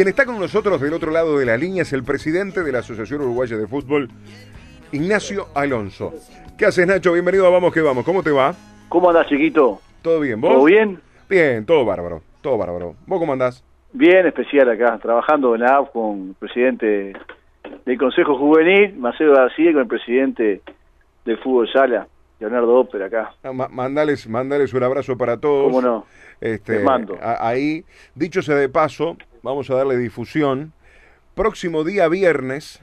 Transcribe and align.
Quien 0.00 0.08
está 0.08 0.24
con 0.24 0.40
nosotros 0.40 0.80
del 0.80 0.94
otro 0.94 1.10
lado 1.10 1.36
de 1.38 1.44
la 1.44 1.58
línea 1.58 1.82
es 1.82 1.92
el 1.92 2.02
presidente 2.04 2.62
de 2.62 2.72
la 2.72 2.78
Asociación 2.78 3.20
Uruguaya 3.20 3.58
de 3.58 3.66
Fútbol, 3.66 4.08
Ignacio 4.92 5.48
Alonso. 5.54 6.14
¿Qué 6.56 6.64
haces, 6.64 6.86
Nacho? 6.86 7.12
Bienvenido 7.12 7.46
a 7.46 7.50
Vamos 7.50 7.70
que 7.70 7.82
Vamos. 7.82 8.02
¿Cómo 8.06 8.22
te 8.22 8.30
va? 8.30 8.54
¿Cómo 8.88 9.10
andás, 9.10 9.26
chiquito? 9.26 9.78
¿Todo 10.00 10.20
bien? 10.20 10.40
¿Vos? 10.40 10.54
¿Todo 10.54 10.64
bien? 10.64 10.98
Bien, 11.28 11.66
todo 11.66 11.84
bárbaro. 11.84 12.22
Todo 12.40 12.56
bárbaro. 12.56 12.94
¿Vos 13.06 13.18
cómo 13.20 13.34
andás? 13.34 13.62
Bien, 13.92 14.26
especial 14.26 14.70
acá, 14.70 14.98
trabajando 15.02 15.54
en 15.54 15.60
la 15.60 15.76
AF 15.76 15.90
con 15.90 16.28
el 16.30 16.34
presidente 16.38 17.12
del 17.84 17.98
Consejo 17.98 18.38
Juvenil, 18.38 18.96
Marcelo 18.96 19.34
García, 19.34 19.68
y 19.68 19.72
con 19.74 19.82
el 19.82 19.88
presidente 19.88 20.62
del 21.26 21.36
Fútbol 21.40 21.68
Sala, 21.70 22.08
Leonardo 22.38 22.74
Ópera, 22.74 23.04
acá. 23.04 23.34
Ah, 23.42 23.52
ma- 23.52 23.68
mandales, 23.68 24.26
mandales 24.26 24.72
un 24.72 24.82
abrazo 24.82 25.18
para 25.18 25.36
todos. 25.36 25.64
¿Cómo 25.66 25.82
no? 25.82 26.06
Este, 26.40 26.76
Les 26.76 26.84
mando. 26.84 27.18
a- 27.20 27.46
ahí, 27.46 27.84
dicho 28.14 28.40
sea 28.40 28.54
de 28.54 28.70
paso, 28.70 29.18
vamos 29.42 29.70
a 29.70 29.74
darle 29.74 29.96
difusión. 29.96 30.72
Próximo 31.34 31.84
día 31.84 32.08
viernes 32.08 32.82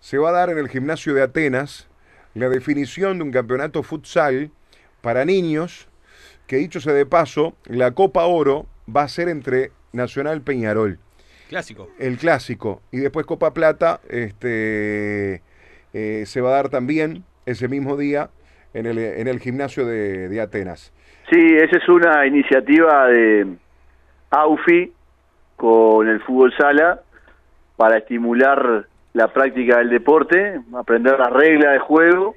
se 0.00 0.18
va 0.18 0.30
a 0.30 0.32
dar 0.32 0.50
en 0.50 0.58
el 0.58 0.68
gimnasio 0.68 1.14
de 1.14 1.22
Atenas 1.22 1.88
la 2.34 2.48
definición 2.48 3.18
de 3.18 3.24
un 3.24 3.32
campeonato 3.32 3.82
futsal 3.82 4.50
para 5.00 5.24
niños, 5.24 5.88
que 6.46 6.56
dicho 6.56 6.80
sea 6.80 6.92
de 6.92 7.06
paso, 7.06 7.56
la 7.64 7.92
Copa 7.92 8.26
Oro 8.26 8.66
va 8.94 9.02
a 9.02 9.08
ser 9.08 9.28
entre 9.28 9.70
Nacional 9.92 10.42
Peñarol, 10.42 10.98
Clásico. 11.48 11.88
el 11.98 12.18
clásico, 12.18 12.82
y 12.92 12.98
después 12.98 13.24
Copa 13.24 13.54
Plata 13.54 14.00
este, 14.08 15.42
eh, 15.94 16.24
se 16.26 16.40
va 16.40 16.50
a 16.50 16.56
dar 16.56 16.68
también 16.68 17.24
ese 17.46 17.68
mismo 17.68 17.96
día 17.96 18.30
en 18.74 18.84
el, 18.84 18.98
en 18.98 19.28
el 19.28 19.40
gimnasio 19.40 19.86
de, 19.86 20.28
de 20.28 20.40
Atenas. 20.40 20.92
Sí, 21.30 21.40
esa 21.56 21.78
es 21.78 21.88
una 21.88 22.26
iniciativa 22.26 23.06
de 23.08 23.56
AUFI 24.30 24.92
con 25.56 26.08
el 26.08 26.20
Fútbol 26.20 26.54
Sala 26.56 27.00
para 27.76 27.98
estimular 27.98 28.86
la 29.12 29.28
práctica 29.28 29.78
del 29.78 29.90
deporte, 29.90 30.60
aprender 30.74 31.18
las 31.18 31.32
reglas 31.32 31.72
de 31.72 31.78
juego. 31.78 32.36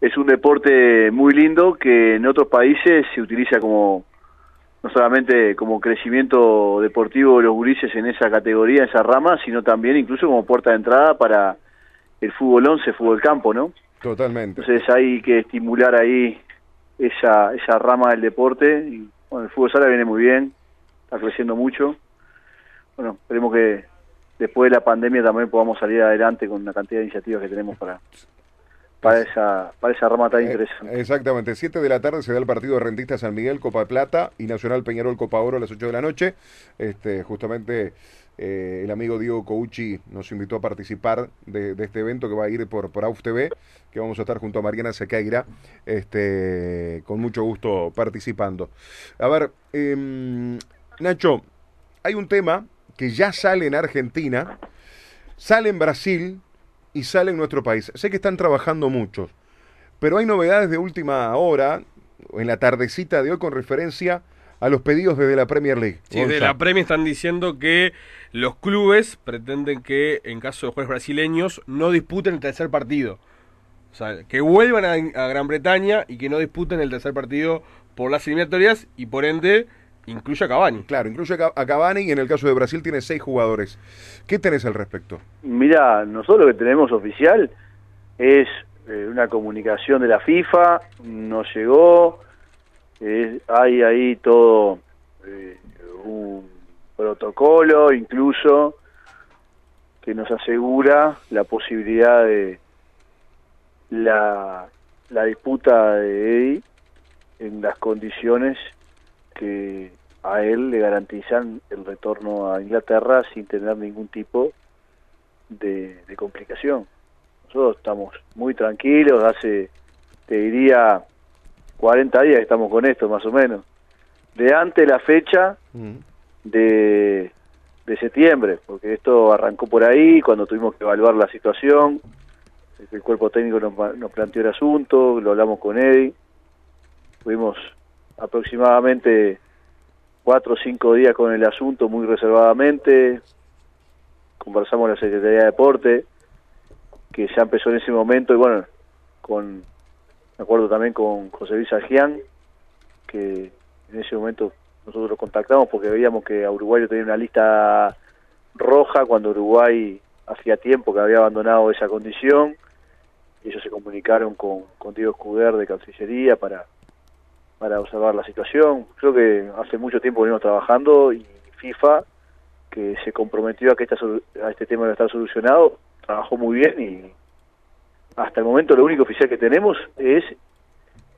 Es 0.00 0.16
un 0.16 0.26
deporte 0.26 1.10
muy 1.10 1.32
lindo 1.34 1.74
que 1.74 2.16
en 2.16 2.26
otros 2.26 2.48
países 2.48 3.06
se 3.14 3.20
utiliza 3.20 3.58
como 3.58 4.04
no 4.82 4.90
solamente 4.90 5.56
como 5.56 5.80
crecimiento 5.80 6.78
deportivo 6.82 7.38
de 7.38 7.44
los 7.44 7.54
gurises 7.54 7.94
en 7.94 8.06
esa 8.06 8.30
categoría, 8.30 8.82
en 8.82 8.88
esa 8.90 9.02
rama, 9.02 9.38
sino 9.44 9.62
también 9.62 9.96
incluso 9.96 10.26
como 10.26 10.44
puerta 10.44 10.70
de 10.70 10.76
entrada 10.76 11.16
para 11.16 11.56
el 12.20 12.32
fútbol 12.32 12.68
11, 12.68 12.92
fútbol 12.92 13.20
campo, 13.20 13.54
¿no? 13.54 13.72
Totalmente. 14.02 14.60
Entonces 14.60 14.88
hay 14.90 15.22
que 15.22 15.38
estimular 15.38 15.94
ahí 15.94 16.38
esa, 16.98 17.54
esa 17.54 17.78
rama 17.78 18.10
del 18.10 18.20
deporte. 18.20 18.86
Y, 18.86 19.08
bueno, 19.30 19.46
el 19.46 19.50
fútbol 19.50 19.72
sala 19.72 19.86
viene 19.86 20.04
muy 20.04 20.22
bien, 20.22 20.52
está 21.04 21.18
creciendo 21.18 21.56
mucho. 21.56 21.96
Bueno, 22.96 23.18
esperemos 23.22 23.52
que 23.52 23.84
después 24.38 24.70
de 24.70 24.76
la 24.76 24.84
pandemia 24.84 25.22
también 25.22 25.48
podamos 25.50 25.78
salir 25.78 26.02
adelante 26.02 26.48
con 26.48 26.62
una 26.62 26.72
cantidad 26.72 27.00
de 27.00 27.04
iniciativas 27.06 27.42
que 27.42 27.48
tenemos 27.48 27.76
para 27.78 28.00
para 29.00 29.20
esa 29.20 29.72
para 29.80 29.92
esa 29.94 30.08
rama 30.08 30.30
tan 30.30 30.40
Eh, 30.40 30.44
interesante. 30.44 30.98
Exactamente, 31.00 31.54
7 31.54 31.80
de 31.80 31.88
la 31.88 32.00
tarde 32.00 32.22
se 32.22 32.32
da 32.32 32.38
el 32.38 32.46
partido 32.46 32.74
de 32.74 32.80
Rentista 32.80 33.18
San 33.18 33.34
Miguel, 33.34 33.60
Copa 33.60 33.80
de 33.80 33.86
Plata 33.86 34.30
y 34.38 34.46
Nacional 34.46 34.82
Peñarol 34.82 35.16
Copa 35.16 35.40
Oro 35.40 35.58
a 35.58 35.60
las 35.60 35.70
8 35.70 35.86
de 35.86 35.92
la 35.92 36.00
noche. 36.00 36.34
Este, 36.78 37.22
justamente 37.22 37.92
eh, 38.38 38.80
el 38.84 38.90
amigo 38.90 39.18
Diego 39.18 39.44
Couchi 39.44 40.00
nos 40.10 40.32
invitó 40.32 40.56
a 40.56 40.60
participar 40.60 41.28
de, 41.44 41.74
de 41.74 41.84
este 41.84 42.00
evento 42.00 42.28
que 42.30 42.34
va 42.34 42.46
a 42.46 42.48
ir 42.48 42.66
por, 42.66 42.90
por 42.90 43.04
AUF 43.04 43.20
TV, 43.22 43.50
que 43.92 44.00
vamos 44.00 44.18
a 44.18 44.22
estar 44.22 44.38
junto 44.38 44.58
a 44.58 44.62
Mariana 44.62 44.92
Sequeira, 44.94 45.44
este, 45.84 47.02
con 47.04 47.20
mucho 47.20 47.42
gusto 47.44 47.92
participando. 47.94 48.70
A 49.18 49.28
ver, 49.28 49.50
em, 49.74 50.58
Nacho, 50.98 51.42
hay 52.02 52.14
un 52.14 52.26
tema 52.26 52.66
que 52.96 53.10
ya 53.10 53.32
sale 53.32 53.66
en 53.66 53.74
Argentina, 53.74 54.58
sale 55.36 55.68
en 55.68 55.78
Brasil 55.78 56.40
y 56.92 57.04
sale 57.04 57.30
en 57.30 57.36
nuestro 57.36 57.62
país. 57.62 57.90
Sé 57.94 58.10
que 58.10 58.16
están 58.16 58.36
trabajando 58.36 58.88
muchos, 58.88 59.30
pero 59.98 60.18
hay 60.18 60.26
novedades 60.26 60.70
de 60.70 60.78
última 60.78 61.34
hora, 61.36 61.82
en 62.32 62.46
la 62.46 62.58
tardecita 62.58 63.22
de 63.22 63.32
hoy, 63.32 63.38
con 63.38 63.52
referencia 63.52 64.22
a 64.60 64.68
los 64.68 64.82
pedidos 64.82 65.18
desde 65.18 65.36
la 65.36 65.46
Premier 65.46 65.76
League. 65.76 66.00
Sí, 66.08 66.20
de 66.20 66.24
Gonza. 66.24 66.40
la 66.40 66.58
Premier 66.58 66.82
están 66.82 67.04
diciendo 67.04 67.58
que 67.58 67.92
los 68.32 68.56
clubes 68.56 69.18
pretenden 69.22 69.82
que, 69.82 70.20
en 70.24 70.40
caso 70.40 70.66
de 70.66 70.72
jugadores 70.72 70.88
brasileños, 70.88 71.60
no 71.66 71.90
disputen 71.90 72.34
el 72.34 72.40
tercer 72.40 72.70
partido. 72.70 73.18
O 73.92 73.96
sea, 73.96 74.24
que 74.24 74.40
vuelvan 74.40 74.84
a, 74.84 74.92
a 74.92 75.28
Gran 75.28 75.46
Bretaña 75.46 76.04
y 76.08 76.16
que 76.16 76.28
no 76.28 76.38
disputen 76.38 76.80
el 76.80 76.90
tercer 76.90 77.12
partido 77.12 77.62
por 77.94 78.10
las 78.10 78.26
eliminatorias 78.26 78.88
y 78.96 79.06
por 79.06 79.24
ende 79.24 79.66
incluye 80.06 80.44
a 80.44 80.48
Cavani. 80.48 80.82
Claro, 80.84 81.08
incluye 81.08 81.34
a 81.34 81.38
Ca- 81.38 81.52
a 81.54 81.66
Cavani 81.66 82.02
y 82.02 82.10
en 82.12 82.18
el 82.18 82.28
caso 82.28 82.46
de 82.46 82.54
Brasil 82.54 82.82
tiene 82.82 83.00
seis 83.00 83.20
jugadores. 83.22 83.78
¿Qué 84.26 84.38
tenés 84.38 84.64
al 84.64 84.74
respecto? 84.74 85.20
Mira, 85.42 86.04
nosotros 86.04 86.46
lo 86.46 86.52
que 86.52 86.58
tenemos 86.58 86.92
oficial 86.92 87.50
es 88.18 88.48
eh, 88.88 89.06
una 89.10 89.28
comunicación 89.28 90.02
de 90.02 90.08
la 90.08 90.20
FIFA, 90.20 90.80
nos 91.04 91.46
llegó, 91.54 92.20
eh, 93.00 93.40
hay 93.48 93.82
ahí 93.82 94.16
todo 94.16 94.78
eh, 95.26 95.58
un 96.04 96.48
protocolo 96.96 97.92
incluso 97.92 98.76
que 100.02 100.14
nos 100.14 100.30
asegura 100.30 101.16
la 101.30 101.44
posibilidad 101.44 102.24
de 102.24 102.58
la, 103.90 104.66
la 105.10 105.24
disputa 105.24 105.94
de 105.96 106.36
Eddie 106.36 106.62
en 107.38 107.60
las 107.62 107.76
condiciones 107.78 108.58
que 109.34 109.92
a 110.22 110.42
él 110.42 110.70
le 110.70 110.78
garantizan 110.78 111.60
el 111.70 111.84
retorno 111.84 112.52
a 112.52 112.62
Inglaterra 112.62 113.22
sin 113.34 113.46
tener 113.46 113.76
ningún 113.76 114.08
tipo 114.08 114.52
de, 115.48 116.02
de 116.06 116.16
complicación. 116.16 116.86
Nosotros 117.46 117.76
estamos 117.76 118.14
muy 118.34 118.54
tranquilos, 118.54 119.22
hace, 119.22 119.70
te 120.26 120.36
diría, 120.36 121.02
40 121.76 122.22
días 122.22 122.36
que 122.36 122.42
estamos 122.42 122.70
con 122.70 122.86
esto 122.86 123.08
más 123.08 123.24
o 123.26 123.32
menos. 123.32 123.64
De 124.34 124.54
antes 124.54 124.88
la 124.88 124.98
fecha 124.98 125.56
de, 126.42 127.30
de 127.86 127.96
septiembre, 127.98 128.58
porque 128.66 128.94
esto 128.94 129.32
arrancó 129.32 129.66
por 129.66 129.84
ahí, 129.84 130.20
cuando 130.20 130.46
tuvimos 130.46 130.74
que 130.74 130.84
evaluar 130.84 131.14
la 131.14 131.28
situación, 131.28 132.00
el 132.90 133.02
cuerpo 133.02 133.30
técnico 133.30 133.60
nos, 133.60 133.96
nos 133.96 134.10
planteó 134.10 134.42
el 134.42 134.48
asunto, 134.48 135.20
lo 135.20 135.30
hablamos 135.30 135.58
con 135.58 135.78
Eddie, 135.78 136.12
tuvimos 137.22 137.56
aproximadamente 138.18 139.38
cuatro 140.22 140.54
o 140.54 140.56
cinco 140.56 140.94
días 140.94 141.14
con 141.14 141.32
el 141.32 141.44
asunto 141.44 141.88
muy 141.88 142.06
reservadamente, 142.06 143.20
conversamos 144.38 144.84
con 144.84 144.90
la 144.90 145.00
Secretaría 145.00 145.40
de 145.40 145.44
Deporte, 145.46 146.04
que 147.12 147.28
ya 147.28 147.42
empezó 147.42 147.70
en 147.70 147.76
ese 147.76 147.92
momento, 147.92 148.32
y 148.32 148.36
bueno, 148.36 148.64
con, 149.20 149.58
me 150.38 150.42
acuerdo 150.42 150.68
también 150.68 150.92
con 150.92 151.30
José 151.30 151.54
Luis 151.54 151.72
Agián, 151.72 152.18
que 153.06 153.52
en 153.92 154.00
ese 154.00 154.16
momento 154.16 154.52
nosotros 154.86 155.10
lo 155.10 155.16
contactamos 155.16 155.68
porque 155.68 155.88
veíamos 155.88 156.24
que 156.24 156.44
a 156.44 156.50
Uruguay 156.50 156.82
lo 156.82 156.88
tenía 156.88 157.04
una 157.04 157.16
lista 157.16 157.96
roja 158.54 159.06
cuando 159.06 159.30
Uruguay 159.30 160.00
hacía 160.26 160.56
tiempo 160.56 160.92
que 160.92 161.00
había 161.00 161.18
abandonado 161.18 161.70
esa 161.70 161.88
condición, 161.88 162.56
ellos 163.44 163.62
se 163.62 163.70
comunicaron 163.70 164.34
con, 164.34 164.64
con 164.78 164.94
Diego 164.94 165.12
Escuder 165.12 165.54
de 165.54 165.66
Cancillería 165.66 166.36
para 166.36 166.64
para 167.58 167.80
observar 167.80 168.14
la 168.14 168.24
situación. 168.24 168.86
Creo 168.96 169.14
que 169.14 169.50
hace 169.58 169.78
mucho 169.78 170.00
tiempo 170.00 170.22
venimos 170.22 170.42
trabajando 170.42 171.12
y 171.12 171.26
FIFA, 171.56 172.04
que 172.70 172.96
se 173.04 173.12
comprometió 173.12 173.72
a 173.72 173.76
que 173.76 173.84
esta, 173.84 173.96
a 174.42 174.50
este 174.50 174.66
tema 174.66 174.82
iba 174.82 174.90
a 174.90 174.92
estar 174.92 175.10
solucionado, 175.10 175.78
trabajó 176.04 176.36
muy 176.36 176.58
bien 176.58 176.80
y 176.80 177.12
hasta 178.16 178.40
el 178.40 178.46
momento 178.46 178.76
lo 178.76 178.84
único 178.84 179.02
oficial 179.02 179.28
que 179.28 179.38
tenemos 179.38 179.76
es 179.96 180.24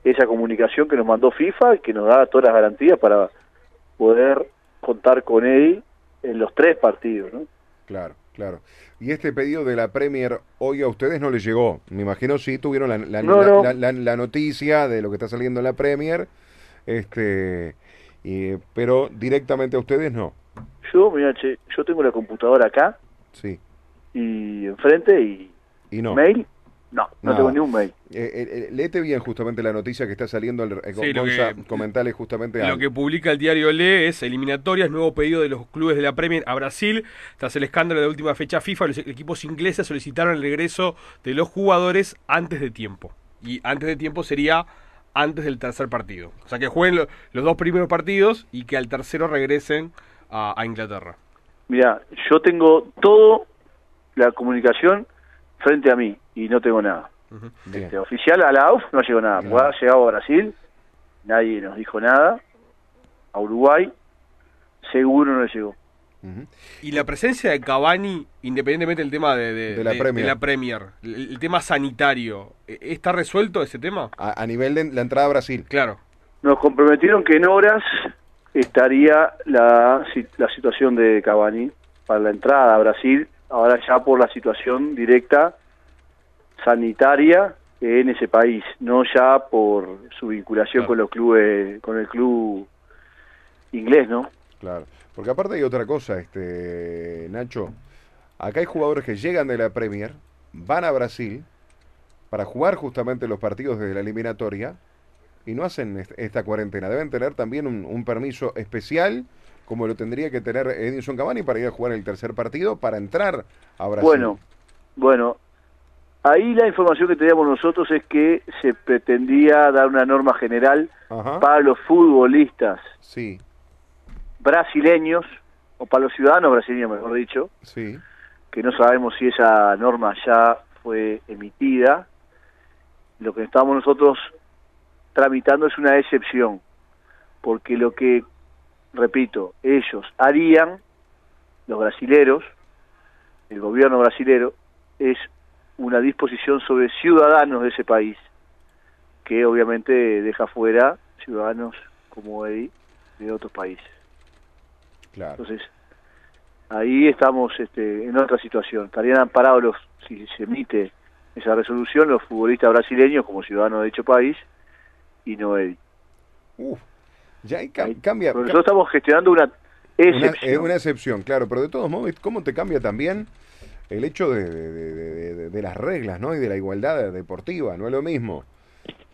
esa 0.03 0.25
comunicación 0.25 0.87
que 0.87 0.95
nos 0.95 1.05
mandó 1.05 1.31
FIFA, 1.31 1.77
que 1.77 1.93
nos 1.93 2.07
da 2.07 2.25
todas 2.27 2.45
las 2.45 2.53
garantías 2.53 2.97
para 2.97 3.29
poder 3.97 4.47
contar 4.79 5.23
con 5.23 5.45
él 5.45 5.83
en 6.23 6.39
los 6.39 6.53
tres 6.55 6.77
partidos. 6.77 7.33
¿no? 7.33 7.41
Claro, 7.85 8.13
claro. 8.37 8.61
Y 8.99 9.11
este 9.11 9.33
pedido 9.33 9.65
de 9.65 9.75
la 9.75 9.87
Premier 9.91 10.39
hoy 10.59 10.83
a 10.83 10.87
ustedes 10.87 11.19
no 11.19 11.31
les 11.31 11.43
llegó. 11.43 11.81
Me 11.89 12.03
imagino 12.03 12.37
sí 12.37 12.59
tuvieron 12.59 12.87
la, 12.89 12.99
la- 12.99 13.23
No, 13.23 13.41
la- 13.41 13.47
no. 13.47 13.63
la- 13.63 13.73
la- 13.73 13.91
la 13.91 14.15
noticia 14.15 14.87
de 14.87 15.01
lo 15.01 15.09
que 15.09 15.15
está 15.15 15.27
saliendo 15.27 15.59
en 15.59 15.63
la 15.63 15.73
Premier, 15.73 16.27
este, 16.85 17.75
y- 18.23 18.55
pero 18.75 19.09
directamente 19.11 19.75
a 19.75 19.79
ustedes 19.79 20.11
no. 20.11 20.33
Yo, 20.93 21.09
mira, 21.11 21.33
che, 21.33 21.57
yo 21.75 21.83
tengo 21.83 22.03
la 22.03 22.11
computadora 22.11 22.67
acá 22.67 22.97
Sí, 23.33 23.59
y 24.13 24.67
enfrente 24.67 25.19
y 25.19 25.51
y 25.89 26.01
no. 26.03 26.13
mail, 26.15 26.45
no, 26.91 27.07
no 27.21 27.35
tengo 27.35 27.51
ni 27.51 27.59
un 27.59 27.71
mail. 27.71 27.93
Eh, 28.11 28.31
eh, 28.33 28.47
eh, 28.49 28.69
léete 28.71 29.01
bien 29.01 29.19
justamente 29.19 29.61
la 29.61 29.73
noticia 29.73 30.05
que 30.05 30.13
está 30.13 30.27
saliendo. 30.27 30.63
El, 30.63 30.73
eh, 30.83 30.93
Sí, 30.93 31.11
lo 31.13 31.21
Gonza, 31.23 31.53
que- 31.53 31.63
comentale 31.65 32.11
justamente 32.13 32.65
Lo 32.65 32.77
que 32.77 32.89
publica 32.89 33.31
el 33.31 33.37
diario 33.37 33.71
Le 33.73 34.07
es 34.07 34.23
eliminatorias, 34.23 34.89
nuevo 34.89 35.13
pedido 35.13 35.41
de 35.41 35.49
los 35.49 35.67
clubes 35.67 35.95
de 35.97 36.01
la 36.01 36.13
Premier 36.15 36.43
a 36.47 36.55
Brasil. 36.55 37.03
Tras 37.37 37.55
el 37.57 37.63
escándalo 37.63 37.99
de 37.99 38.07
la 38.07 38.09
última 38.11 38.33
fecha 38.35 38.61
FIFA, 38.61 38.87
los 38.87 38.97
equipos 38.99 39.43
ingleses 39.43 39.85
solicitaron 39.87 40.35
el 40.35 40.41
regreso 40.41 40.95
de 41.23 41.33
los 41.33 41.49
jugadores 41.49 42.15
antes 42.27 42.61
de 42.61 42.71
tiempo. 42.71 43.11
Y 43.43 43.59
antes 43.63 43.87
de 43.87 43.95
tiempo 43.97 44.23
sería 44.23 44.65
antes 45.13 45.43
del 45.45 45.59
tercer 45.59 45.89
partido. 45.89 46.31
O 46.45 46.47
sea, 46.47 46.57
que 46.59 46.67
jueguen 46.67 46.95
lo- 46.95 47.07
los 47.33 47.43
dos 47.43 47.57
primeros 47.57 47.89
partidos 47.89 48.47
y 48.51 48.63
que 48.63 48.77
al 48.77 48.87
tercero 48.87 49.27
regresen 49.27 49.91
a, 50.29 50.53
a 50.55 50.65
Inglaterra. 50.65 51.17
Mira, 51.67 52.01
yo 52.31 52.39
tengo 52.39 52.87
todo 53.01 53.45
la 54.15 54.31
comunicación 54.31 55.05
frente 55.59 55.91
a 55.91 55.95
mí 55.95 56.15
y 56.35 56.47
no 56.49 56.61
tengo 56.61 56.81
nada. 56.81 57.09
Bien. 57.65 57.83
Este, 57.85 57.97
oficial 57.97 58.41
a 58.41 58.51
la 58.51 58.61
AUF 58.67 58.83
no 58.91 59.01
llegó 59.01 59.21
nada. 59.21 59.41
Pues 59.41 59.61
ha 59.61 59.71
llegado 59.81 60.07
a 60.07 60.11
Brasil, 60.11 60.53
nadie 61.25 61.59
nos 61.61 61.75
dijo 61.75 61.99
nada. 61.99 62.39
A 63.33 63.39
Uruguay, 63.39 63.91
seguro 64.91 65.33
no 65.33 65.43
le 65.43 65.51
llegó. 65.53 65.75
Y 66.81 66.91
la 66.91 67.03
presencia 67.05 67.51
de 67.51 67.61
Cavani, 67.61 68.25
independientemente 68.41 69.01
del 69.01 69.11
tema 69.11 69.35
de, 69.35 69.53
de- 69.53 69.75
De 69.75 69.83
la 69.83 69.91
de- 69.91 69.97
Premier. 69.99 70.25
de 70.25 70.31
la 70.31 70.39
Premier, 70.39 70.81
el, 71.03 71.15
el 71.31 71.39
tema 71.39 71.61
sanitario, 71.61 72.53
¿e- 72.67 72.79
¿está 72.81 73.11
resuelto 73.13 73.61
ese 73.61 73.79
tema? 73.79 74.09
A, 74.17 74.41
a 74.41 74.47
nivel 74.47 74.75
de 74.75 74.85
la 74.85 75.01
entrada 75.01 75.27
a 75.27 75.29
Brasil. 75.29 75.63
Claro. 75.69 75.99
Nos 76.41 76.59
comprometieron 76.59 77.23
que 77.23 77.37
en 77.37 77.47
horas 77.47 77.81
estaría 78.53 79.31
la, 79.45 80.03
la 80.37 80.49
situación 80.55 80.95
de 80.95 81.21
Cavani 81.21 81.71
para 82.05 82.19
la 82.19 82.29
entrada 82.31 82.75
a 82.75 82.79
Brasil, 82.79 83.27
ahora 83.49 83.79
ya 83.87 84.03
por 84.03 84.19
la 84.19 84.27
situación 84.33 84.95
directa 84.95 85.55
sanitaria 86.63 87.55
en 87.81 88.09
ese 88.09 88.27
país, 88.27 88.63
no 88.79 89.03
ya 89.03 89.39
por 89.49 89.99
su 90.19 90.27
vinculación 90.27 90.81
Claro. 90.83 90.87
con 90.87 90.97
los 90.97 91.09
clubes, 91.09 91.81
con 91.81 91.97
el 91.97 92.07
club 92.07 92.67
inglés, 93.71 94.09
¿no? 94.09 94.29
Claro. 94.59 94.85
Porque 95.15 95.29
aparte 95.31 95.55
hay 95.55 95.63
otra 95.63 95.85
cosa, 95.85 96.19
este 96.19 97.27
Nacho. 97.29 97.71
Acá 98.39 98.59
hay 98.59 98.65
jugadores 98.65 99.03
que 99.03 99.15
llegan 99.15 99.47
de 99.47 99.57
la 99.57 99.69
Premier, 99.69 100.11
van 100.53 100.83
a 100.83 100.91
Brasil 100.91 101.43
para 102.29 102.45
jugar 102.45 102.75
justamente 102.75 103.27
los 103.27 103.39
partidos 103.39 103.79
desde 103.79 103.93
la 103.93 103.99
eliminatoria 104.01 104.75
y 105.45 105.53
no 105.53 105.63
hacen 105.63 105.97
est- 105.99 106.11
esta 106.17 106.43
cuarentena. 106.43 106.89
Deben 106.89 107.09
tener 107.09 107.33
también 107.35 107.67
un, 107.67 107.85
un 107.85 108.03
permiso 108.05 108.53
especial, 108.55 109.25
como 109.67 109.85
lo 109.85 109.95
tendría 109.95 110.31
que 110.31 110.39
tener 110.39 110.67
Edinson 110.67 111.17
Cavani 111.17 111.43
para 111.43 111.59
ir 111.59 111.67
a 111.67 111.71
jugar 111.71 111.91
el 111.91 112.03
tercer 112.03 112.33
partido, 112.33 112.77
para 112.77 112.95
entrar 112.97 113.43
a 113.77 113.87
Brasil. 113.87 114.03
Bueno, 114.07 114.39
bueno, 114.95 115.37
ahí 116.23 116.53
la 116.53 116.67
información 116.67 117.09
que 117.09 117.17
teníamos 117.17 117.45
nosotros 117.47 117.91
es 117.91 118.03
que 118.05 118.43
se 118.61 118.73
pretendía 118.73 119.69
dar 119.71 119.87
una 119.87 120.05
norma 120.05 120.33
general 120.35 120.89
Ajá. 121.09 121.39
para 121.41 121.59
los 121.59 121.77
futbolistas 121.81 122.79
Sí, 123.01 123.39
brasileños, 124.39 125.25
o 125.77 125.85
para 125.85 126.05
los 126.05 126.13
ciudadanos 126.13 126.51
brasileños, 126.53 126.89
mejor 126.91 127.13
dicho, 127.13 127.49
sí. 127.61 127.99
que 128.51 128.63
no 128.63 128.71
sabemos 128.71 129.13
si 129.19 129.27
esa 129.27 129.75
norma 129.75 130.13
ya 130.25 130.57
fue 130.81 131.21
emitida. 131.27 132.07
Lo 133.19 133.33
que 133.33 133.43
estamos 133.43 133.75
nosotros 133.75 134.17
tramitando 135.13 135.67
es 135.67 135.77
una 135.77 135.97
excepción, 135.97 136.61
porque 137.41 137.75
lo 137.75 137.91
que, 137.91 138.23
repito, 138.97 139.53
ellos 139.63 140.05
harían, 140.17 140.79
los 141.67 141.79
brasileros, 141.79 142.43
el 143.49 143.59
gobierno 143.59 143.99
brasilero, 143.99 144.53
es 144.99 145.17
una 145.77 145.99
disposición 145.99 146.59
sobre 146.61 146.89
ciudadanos 147.01 147.63
de 147.63 147.69
ese 147.69 147.83
país, 147.83 148.17
que 149.23 149.45
obviamente 149.45 149.93
deja 149.93 150.47
fuera 150.47 150.97
ciudadanos 151.23 151.75
como 152.09 152.45
Eddie 152.45 152.71
de 153.19 153.31
otros 153.31 153.51
países. 153.51 153.85
Claro. 155.13 155.31
Entonces, 155.31 155.61
ahí 156.69 157.07
estamos 157.07 157.51
este, 157.59 158.05
en 158.05 158.17
otra 158.17 158.37
situación. 158.37 158.85
Estarían 158.85 159.19
amparados, 159.19 159.63
los, 159.63 159.75
si 160.07 160.25
se 160.35 160.43
emite 160.43 160.91
esa 161.35 161.55
resolución, 161.55 162.09
los 162.09 162.23
futbolistas 162.23 162.71
brasileños 162.71 163.25
como 163.25 163.43
ciudadanos 163.43 163.81
de 163.81 163.85
dicho 163.85 164.03
país 164.03 164.35
y 165.25 165.35
no 165.35 165.57
Eddie. 165.57 165.77
Uf, 166.57 166.79
ya 167.43 167.59
ahí 167.59 167.69
cambia. 167.69 168.31
Pero 168.33 168.41
nosotros 168.43 168.65
estamos 168.65 168.89
gestionando 168.91 169.31
una 169.31 169.51
excepción. 169.97 170.51
es 170.51 170.57
una 170.57 170.73
excepción, 170.75 171.21
claro, 171.23 171.47
pero 171.47 171.61
de 171.61 171.69
todos 171.69 171.89
modos, 171.89 172.11
¿cómo 172.21 172.43
te 172.43 172.53
cambia 172.53 172.79
también 172.79 173.27
el 173.89 174.03
hecho 174.03 174.29
de, 174.31 175.49
de- 175.49 175.61
las 175.61 175.75
reglas 175.77 176.19
¿no? 176.19 176.35
y 176.35 176.39
de 176.39 176.49
la 176.49 176.55
igualdad 176.55 177.11
deportiva? 177.11 177.77
No 177.77 177.85
es 177.87 177.91
lo 177.91 178.01
mismo 178.01 178.43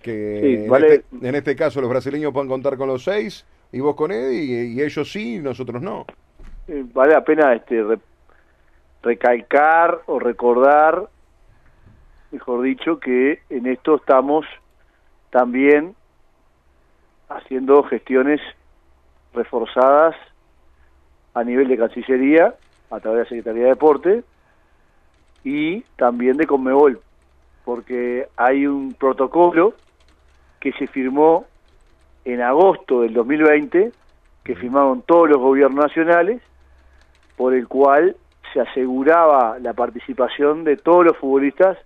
que 0.01 0.39
Sí, 0.41 0.63
en, 0.65 0.69
vale. 0.69 0.95
este, 0.95 1.27
en 1.27 1.35
este 1.35 1.55
caso 1.55 1.79
los 1.79 1.89
brasileños 1.89 2.33
puedan 2.33 2.49
contar 2.49 2.75
con 2.77 2.87
los 2.89 3.03
seis 3.03 3.45
y 3.71 3.79
vos 3.79 3.95
con 3.95 4.11
Eddie 4.11 4.65
y, 4.65 4.73
y 4.73 4.81
ellos 4.81 5.11
sí 5.11 5.35
y 5.35 5.39
nosotros 5.39 5.81
no. 5.81 6.05
Eh, 6.67 6.83
vale 6.93 7.13
la 7.13 7.23
pena 7.23 7.53
este, 7.53 7.81
re- 7.83 7.99
recalcar 9.01 10.01
o 10.07 10.19
recordar, 10.19 11.07
mejor 12.31 12.61
dicho, 12.63 12.99
que 12.99 13.41
en 13.49 13.67
esto 13.67 13.95
estamos 13.95 14.45
también 15.29 15.95
haciendo 17.35 17.83
gestiones 17.83 18.39
reforzadas 19.33 20.15
a 21.33 21.43
nivel 21.43 21.67
de 21.67 21.77
Cancillería, 21.77 22.55
a 22.91 22.99
través 22.99 23.17
de 23.17 23.23
la 23.23 23.29
Secretaría 23.29 23.63
de 23.63 23.69
Deporte, 23.69 24.23
y 25.43 25.81
también 25.97 26.37
de 26.37 26.47
Conmebol, 26.47 27.01
porque 27.65 28.27
hay 28.37 28.65
un 28.67 28.93
protocolo 28.93 29.73
que 30.59 30.71
se 30.73 30.87
firmó 30.87 31.45
en 32.23 32.41
agosto 32.41 33.01
del 33.01 33.13
2020, 33.13 33.91
que 34.43 34.55
firmaron 34.55 35.01
todos 35.01 35.29
los 35.29 35.39
gobiernos 35.39 35.85
nacionales, 35.85 36.41
por 37.35 37.53
el 37.53 37.67
cual 37.67 38.15
se 38.53 38.61
aseguraba 38.61 39.57
la 39.59 39.73
participación 39.73 40.63
de 40.63 40.77
todos 40.77 41.05
los 41.05 41.17
futbolistas 41.17 41.77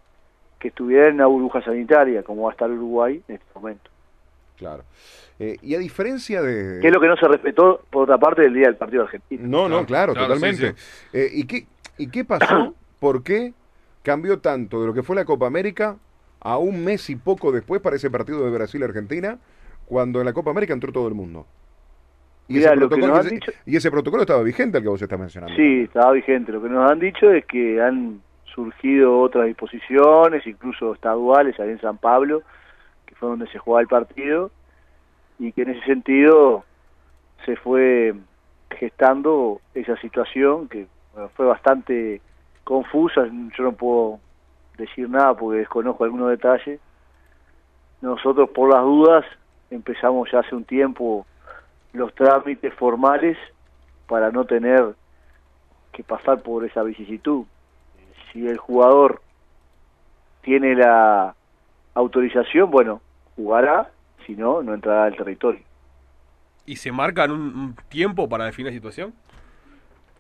que 0.60 0.68
estuvieran 0.70 1.10
en 1.10 1.16
una 1.16 1.28
burbuja 1.28 1.62
sanitaria, 1.62 2.24
como 2.24 2.44
va 2.44 2.50
a 2.50 2.52
estar 2.52 2.70
Uruguay 2.70 3.22
en 3.28 3.36
este 3.36 3.46
momento. 3.56 3.90
Claro. 4.58 4.84
Eh, 5.40 5.58
y 5.62 5.76
a 5.76 5.78
diferencia 5.80 6.42
de... 6.42 6.80
Que 6.82 6.88
es 6.88 6.94
lo 6.94 7.00
que 7.00 7.08
no 7.08 7.16
se 7.16 7.28
respetó, 7.28 7.82
por 7.92 8.04
otra 8.04 8.18
parte, 8.18 8.42
del 8.42 8.54
día 8.56 8.66
del 8.66 8.76
partido 8.76 9.04
argentino. 9.04 9.44
No, 9.48 9.70
no, 9.70 9.86
claro, 9.86 10.14
Claro, 10.14 10.28
totalmente. 10.34 10.74
sí, 10.76 11.08
Eh, 11.14 11.30
¿y, 11.32 11.46
qué, 11.46 11.68
¿Y 11.98 12.10
qué 12.10 12.26
pasó? 12.26 12.74
¿Por 13.00 13.24
qué 13.24 13.54
cambió 14.04 14.40
tanto 14.40 14.82
de 14.82 14.88
lo 14.88 14.94
que 14.94 15.04
fue 15.04 15.16
la 15.16 15.26
Copa 15.26 15.46
América 15.48 15.98
a 16.40 16.58
un 16.58 16.84
mes 16.84 17.10
y 17.10 17.16
poco 17.16 17.52
después 17.52 17.82
para 17.82 17.96
ese 17.98 18.10
partido 18.10 18.44
de 18.44 18.52
Brasil-Argentina, 18.52 19.38
cuando 19.86 20.20
en 20.20 20.26
la 20.26 20.34
Copa 20.34 20.50
América 20.52 20.74
entró 20.74 20.92
todo 20.92 21.08
el 21.08 21.14
mundo? 21.14 21.46
Y, 22.48 22.54
Mirá, 22.54 22.72
ese 22.72 22.76
lo 22.78 22.90
que 22.90 22.96
protocolo, 22.96 23.08
nos 23.14 23.20
han 23.20 23.26
ese- 23.28 23.36
dicho- 23.36 23.52
y 23.66 23.76
ese 23.76 23.92
protocolo 23.92 24.24
estaba 24.24 24.42
vigente, 24.42 24.78
el 24.78 24.84
que 24.84 24.90
vos 24.90 25.02
estás 25.02 25.20
mencionando. 25.20 25.56
Sí, 25.56 25.82
estaba 25.82 26.14
vigente. 26.14 26.52
Lo 26.52 26.62
que 26.64 26.70
nos 26.70 26.90
han 26.90 27.00
dicho 27.00 27.30
es 27.32 27.46
que 27.46 27.80
han 27.82 28.22
surgido 28.56 29.20
otras 29.20 29.46
disposiciones, 29.46 30.48
incluso 30.48 30.94
estaduales, 30.96 31.60
ahí 31.60 31.70
en 31.70 31.82
San 31.82 31.98
Pablo, 31.98 32.42
fue 33.20 33.30
donde 33.30 33.48
se 33.48 33.60
jugaba 33.60 33.82
el 33.82 33.88
partido, 33.88 34.52
y 35.40 35.52
que 35.52 35.64
en 35.64 35.70
ese 35.70 35.86
sentido 35.86 36.64
se 37.46 37.56
fue 37.58 38.16
gestando 38.72 39.62
esa 39.74 39.96
situación 39.98 40.68
que 40.68 40.88
fue 41.36 41.46
bastante 41.46 42.22
confusa. 42.64 43.26
Yo 43.58 43.64
no 43.64 43.72
puedo 43.74 44.20
decir 44.78 45.10
nada 45.10 45.34
porque 45.36 45.60
desconozco 45.60 46.04
algunos 46.04 46.30
detalles. 46.30 46.80
Nosotros, 48.02 48.50
por 48.50 48.74
las 48.74 48.84
dudas, 48.84 49.26
empezamos 49.72 50.30
ya 50.32 50.40
hace 50.40 50.56
un 50.56 50.66
tiempo 50.66 51.26
los 51.94 52.14
trámites 52.14 52.74
formales 52.76 53.38
para 54.08 54.32
no 54.32 54.46
tener 54.46 54.96
que 55.92 56.04
pasar 56.04 56.42
por 56.42 56.66
esa 56.66 56.84
vicisitud. 56.84 57.46
Si 58.32 58.48
el 58.48 58.58
jugador 58.58 59.22
tiene 60.42 60.76
la 60.76 61.34
autorización, 61.96 62.70
bueno, 62.70 63.02
jugará, 63.38 63.90
si 64.26 64.36
no, 64.36 64.62
no 64.62 64.74
entrará 64.74 65.06
al 65.06 65.16
territorio. 65.16 65.62
¿Y 66.66 66.76
se 66.76 66.92
marcan 66.92 67.32
un, 67.32 67.40
un 67.42 67.76
tiempo 67.88 68.28
para 68.28 68.44
definir 68.46 68.72
la 68.72 68.76
situación? 68.76 69.14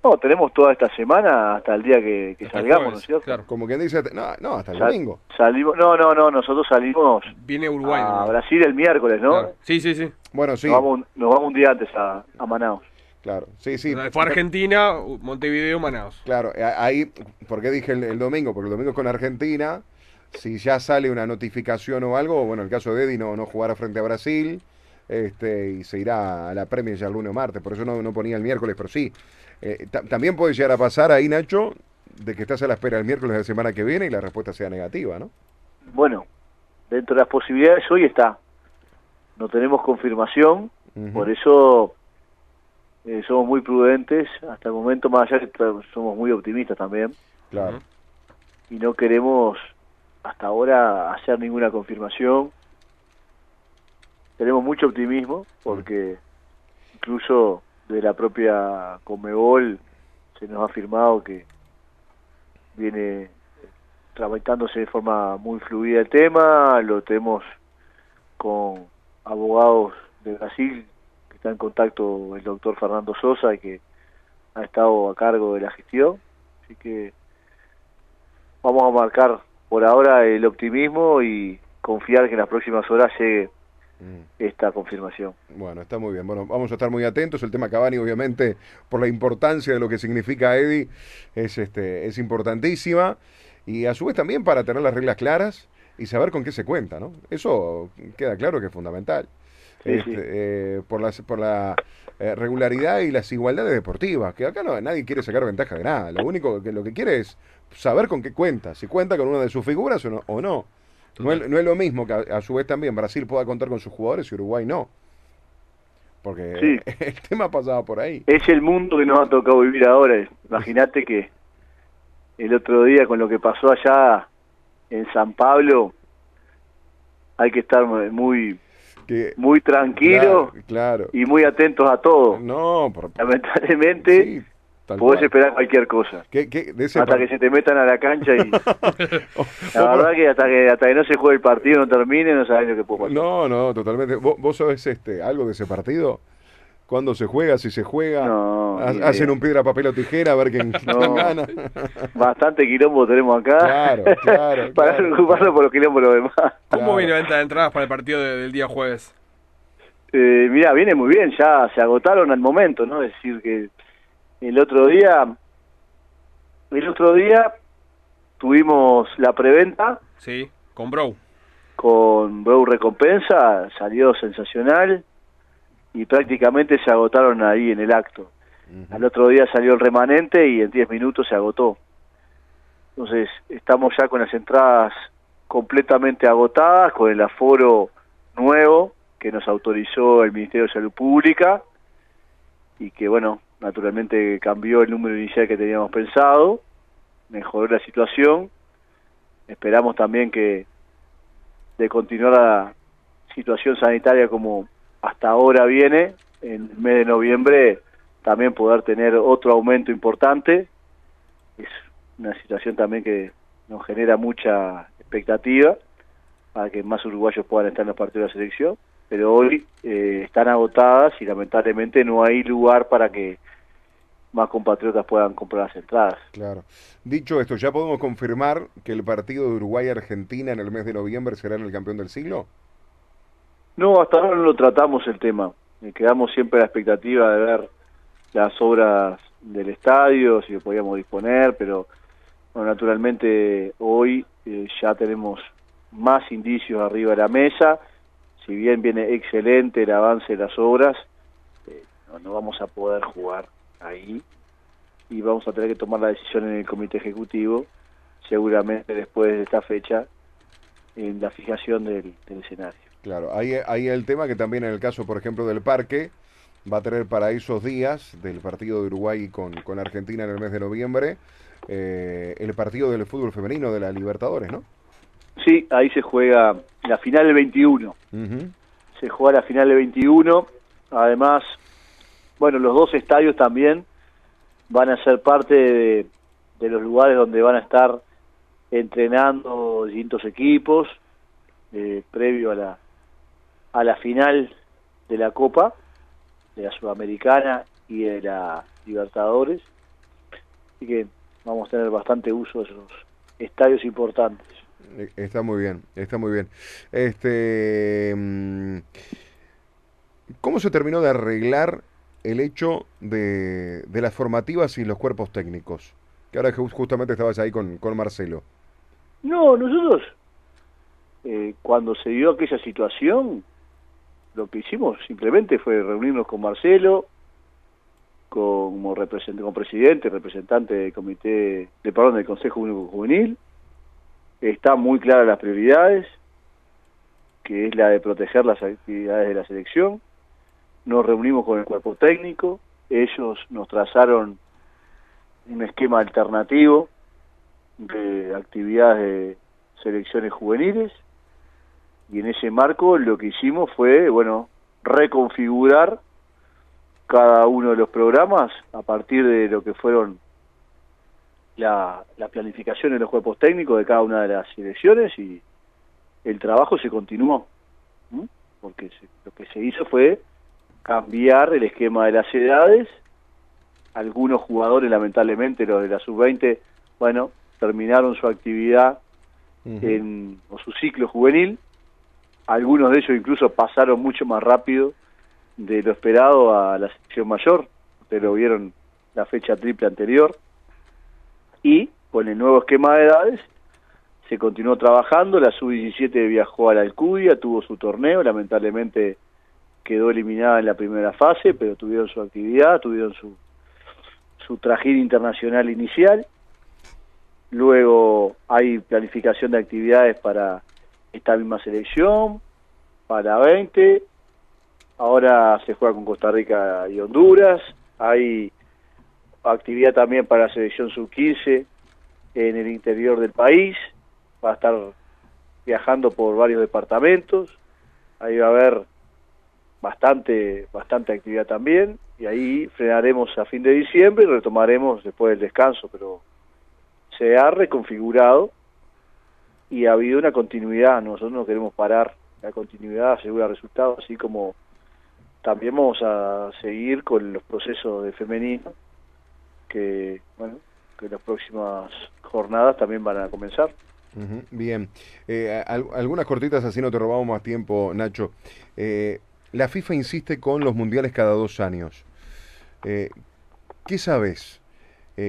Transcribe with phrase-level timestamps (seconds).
[0.03, 3.25] No, tenemos toda esta semana hasta el día que, salgamos, jueves, ¿no es cierto?
[3.25, 3.43] Claro.
[3.45, 5.19] Como quien dice, no, no, hasta el Sal- domingo.
[5.35, 8.01] Salimos, no, no, no, nosotros salimos Viene Uruguay.
[8.01, 8.27] a ¿no?
[8.27, 9.31] Brasil el miércoles, ¿no?
[9.31, 9.53] Claro.
[9.63, 10.09] Sí, sí, sí.
[10.31, 12.83] Bueno, sí, Nos, vamos, nos vamos un día antes a, a Manaus.
[13.21, 13.47] claro.
[13.57, 13.93] Sí, sí.
[14.13, 16.21] Fue Argentina, Montevideo, Manaus.
[16.23, 17.11] Claro, eh, ahí,
[17.49, 18.53] ¿por qué dije el, el domingo?
[18.53, 19.81] Porque el domingo es con Argentina.
[20.33, 23.75] Si ya sale una notificación o algo, bueno, el caso de Eddie no, no jugará
[23.75, 24.61] frente a Brasil
[25.07, 27.61] este, y se irá a la Premier ya el lunes o martes.
[27.61, 29.11] Por eso no, no ponía el miércoles, pero sí.
[29.61, 31.73] Eh, ta- también puede llegar a pasar ahí, Nacho,
[32.23, 34.21] de que estás a la espera el miércoles de la semana que viene y la
[34.21, 35.31] respuesta sea negativa, ¿no?
[35.93, 36.25] Bueno,
[36.89, 38.37] dentro de las posibilidades hoy está.
[39.37, 40.69] No tenemos confirmación,
[41.13, 41.95] por eso
[43.05, 44.27] eh, somos muy prudentes.
[44.49, 45.51] Hasta el momento, más allá que
[45.93, 47.13] somos muy optimistas también.
[47.51, 47.79] Claro.
[48.69, 49.57] Y no queremos
[50.23, 52.51] hasta ahora hacer ninguna confirmación.
[54.37, 56.17] Tenemos mucho optimismo porque
[56.93, 59.79] incluso de la propia Comebol
[60.39, 61.45] se nos ha afirmado que
[62.75, 63.29] viene
[64.13, 67.43] tramitándose de forma muy fluida el tema, lo tenemos
[68.37, 68.85] con
[69.23, 69.93] abogados
[70.23, 70.87] de Brasil,
[71.29, 73.79] que está en contacto el doctor Fernando Sosa que
[74.55, 76.19] ha estado a cargo de la gestión,
[76.63, 77.13] así que
[78.63, 83.49] vamos a marcar por ahora el optimismo y confiar que en las próximas horas llegue
[83.99, 84.43] mm.
[84.43, 85.33] esta confirmación.
[85.55, 86.25] Bueno, está muy bien.
[86.27, 87.43] Bueno, vamos a estar muy atentos.
[87.43, 88.57] El tema Cavani, obviamente,
[88.89, 90.87] por la importancia de lo que significa Eddie,
[91.35, 93.17] es, este, es importantísima.
[93.65, 96.63] Y a su vez también para tener las reglas claras y saber con qué se
[96.63, 97.11] cuenta, ¿no?
[97.29, 99.27] Eso queda claro que es fundamental.
[99.83, 101.75] Este, eh, por, las, por la
[102.19, 106.11] eh, regularidad y las igualdades deportivas, que acá no, nadie quiere sacar ventaja de nada.
[106.11, 107.37] Lo único que lo que quiere es
[107.71, 110.21] saber con qué cuenta, si cuenta con una de sus figuras o no.
[110.27, 110.65] O no.
[111.19, 114.31] No, es, lo mismo que a, su vez también Brasil pueda contar con sus jugadores
[114.31, 114.87] y Uruguay no.
[116.21, 118.23] Porque el tema pasaba por ahí.
[118.27, 120.27] Es el mundo que nos ha tocado vivir ahora.
[120.47, 121.29] Imagínate que
[122.37, 124.27] el otro día con lo que pasó allá
[124.89, 125.93] en San Pablo,
[127.37, 128.59] hay que estar muy
[129.37, 132.39] muy tranquilo claro, y muy atentos a todo.
[132.39, 134.43] No, lamentablemente
[134.95, 136.19] Podés esperar cualquier cosa.
[136.19, 138.49] hasta que se te metan a la cancha y...
[139.75, 142.45] la verdad que hasta, que hasta que no se juegue el partido, no termine, no
[142.45, 143.15] sabes lo que puede pasar.
[143.15, 144.15] No, no, totalmente.
[144.15, 146.21] ¿Vos, vos sabés este, algo de ese partido?
[146.87, 147.57] ¿Cuándo se juega?
[147.57, 148.23] ¿Si se juega?
[149.03, 150.71] ¿Hacen un piedra, papel o tijera a ver quién,
[151.15, 151.45] gana?
[152.13, 153.57] Bastante quilombo tenemos acá.
[153.57, 154.63] Claro, claro.
[154.75, 156.53] para preocuparnos por los quilombos los demás.
[156.69, 159.13] ¿Cómo viene la venta de entradas para el partido del día jueves?
[160.13, 163.03] Eh, mira, viene muy bien, ya se agotaron al momento, ¿no?
[163.03, 163.67] Es decir, que
[164.41, 165.27] el otro día,
[166.71, 167.53] el otro día
[168.37, 169.99] tuvimos la preventa.
[170.17, 171.15] Sí, con Bro.
[171.75, 175.03] Con Bro Recompensa, salió sensacional
[175.93, 178.31] y prácticamente se agotaron ahí en el acto.
[178.91, 181.77] Al otro día salió el remanente y en 10 minutos se agotó.
[182.89, 184.93] Entonces, estamos ya con las entradas
[185.47, 187.89] completamente agotadas, con el aforo
[188.35, 191.61] nuevo que nos autorizó el Ministerio de Salud Pública
[192.79, 196.61] y que, bueno, naturalmente cambió el número inicial que teníamos pensado,
[197.29, 198.49] mejoró la situación.
[199.47, 200.65] Esperamos también que
[201.77, 202.73] de continuar la
[203.33, 204.67] situación sanitaria como
[205.01, 207.79] hasta ahora viene, en el mes de noviembre
[208.23, 210.67] también poder tener otro aumento importante.
[211.57, 211.69] Es
[212.17, 213.31] una situación también que
[213.69, 215.77] nos genera mucha expectativa
[216.51, 218.77] para que más uruguayos puedan estar en los partidos de la selección,
[219.09, 223.37] pero hoy eh, están agotadas y lamentablemente no hay lugar para que
[224.33, 226.17] más compatriotas puedan comprar las entradas.
[226.31, 226.63] Claro.
[227.03, 231.35] Dicho esto, ¿ya podemos confirmar que el partido de Uruguay-Argentina en el mes de noviembre
[231.35, 232.45] será en el campeón del siglo?
[233.77, 235.51] No, hasta ahora no lo tratamos el tema.
[235.81, 237.69] Eh, quedamos siempre a la expectativa de ver
[238.33, 241.87] las obras del estadio, si lo podíamos disponer, pero
[242.53, 245.39] bueno, naturalmente hoy eh, ya tenemos
[245.91, 247.79] más indicios arriba de la mesa.
[248.47, 250.95] Si bien viene excelente el avance de las obras,
[251.67, 251.83] eh,
[252.23, 253.49] no vamos a poder jugar
[253.81, 254.21] ahí
[255.09, 257.65] y vamos a tener que tomar la decisión en el comité ejecutivo,
[258.27, 260.05] seguramente después de esta fecha,
[260.95, 262.79] en la fijación del escenario.
[263.03, 266.09] Claro, hay, hay el tema que también en el caso, por ejemplo, del parque,
[266.71, 270.39] va a tener para esos días del partido de Uruguay con, con Argentina en el
[270.39, 271.17] mes de noviembre,
[271.67, 274.63] eh, el partido del fútbol femenino de la Libertadores, ¿no?
[275.45, 277.95] Sí, ahí se juega la final del 21.
[278.99, 280.47] Se juega la final del 21.
[280.91, 281.43] Además,
[282.39, 283.85] bueno, los dos estadios también
[284.69, 286.05] van a ser parte de,
[286.59, 288.01] de los lugares donde van a estar
[288.71, 290.87] entrenando distintos equipos
[291.73, 292.77] eh, previo a la,
[293.73, 294.53] a la final
[295.09, 295.73] de la Copa,
[296.55, 299.61] de la Sudamericana y de la Libertadores.
[300.75, 301.07] Así que
[301.45, 302.91] vamos a tener bastante uso de esos
[303.39, 304.47] estadios importantes.
[305.15, 306.47] Está muy bien, está muy bien.
[306.91, 308.77] Este, mm,
[310.41, 311.83] ¿Cómo se terminó de arreglar
[312.23, 315.93] el hecho de, de las formativas y los cuerpos técnicos?
[316.31, 318.43] Que ahora justamente estabas ahí con, con Marcelo.
[319.23, 320.03] No, nosotros,
[321.23, 323.43] eh, cuando se dio aquella situación,
[324.35, 327.05] lo que hicimos simplemente fue reunirnos con Marcelo,
[328.29, 333.37] como, representante, como presidente, representante del comité, de perdón, del Consejo Único Juvenil.
[334.41, 336.05] Están muy claras las prioridades,
[337.43, 340.01] que es la de proteger las actividades de la selección.
[340.85, 344.37] Nos reunimos con el cuerpo técnico, ellos nos trazaron
[345.49, 346.89] un esquema alternativo
[347.77, 349.37] de actividades de
[349.83, 350.91] selecciones juveniles
[352.11, 354.49] y en ese marco lo que hicimos fue, bueno,
[354.83, 355.99] reconfigurar
[357.07, 360.19] cada uno de los programas a partir de lo que fueron
[361.57, 365.41] la, la planificación de los cuerpos técnicos de cada una de las selecciones y
[366.23, 367.47] el trabajo se continuó,
[368.61, 370.19] porque se- lo que se hizo fue
[370.83, 372.87] cambiar el esquema de las edades.
[373.93, 376.59] Algunos jugadores, lamentablemente, los de la sub-20,
[376.99, 378.99] bueno, terminaron su actividad
[379.83, 381.57] en, o su ciclo juvenil.
[382.45, 384.93] Algunos de ellos incluso pasaron mucho más rápido
[385.57, 387.67] de lo esperado a la selección mayor.
[388.01, 388.71] Ustedes lo vieron
[389.15, 390.37] la fecha triple anterior.
[391.67, 393.41] Y con el nuevo esquema de edades
[394.29, 395.37] se continuó trabajando.
[395.37, 398.23] La sub-17 viajó a la Alcudia, tuvo su torneo.
[398.23, 399.17] Lamentablemente
[399.83, 403.35] quedó eliminada en la primera fase, pero tuvieron su actividad, tuvieron su,
[404.47, 406.25] su trajín internacional inicial.
[407.51, 410.61] Luego hay planificación de actividades para
[411.11, 412.39] esta misma selección,
[413.07, 414.03] para 20.
[414.99, 417.61] Ahora se juega con Costa Rica y Honduras.
[417.99, 418.53] Hay
[419.53, 421.65] actividad también para la selección sub-15
[422.35, 423.75] en el interior del país.
[424.43, 424.75] Va a estar
[425.65, 427.57] viajando por varios departamentos.
[428.19, 428.81] Ahí va a haber
[429.81, 435.39] bastante bastante actividad también y ahí frenaremos a fin de diciembre y retomaremos después del
[435.39, 436.21] descanso, pero
[437.17, 438.51] se ha reconfigurado
[439.69, 444.55] y ha habido una continuidad, nosotros no queremos parar, la continuidad asegura resultados, así como
[445.41, 448.73] también vamos a seguir con los procesos de femenino
[449.69, 450.59] que, bueno,
[450.99, 453.69] que las próximas jornadas también van a comenzar.
[454.49, 454.89] Bien.
[455.27, 458.31] Eh, al- algunas cortitas, así no te robamos más tiempo, Nacho.
[458.75, 459.19] Eh,
[459.51, 462.03] la FIFA insiste con los mundiales cada dos años.
[462.83, 463.09] Eh,
[463.85, 464.59] ¿Qué sabes?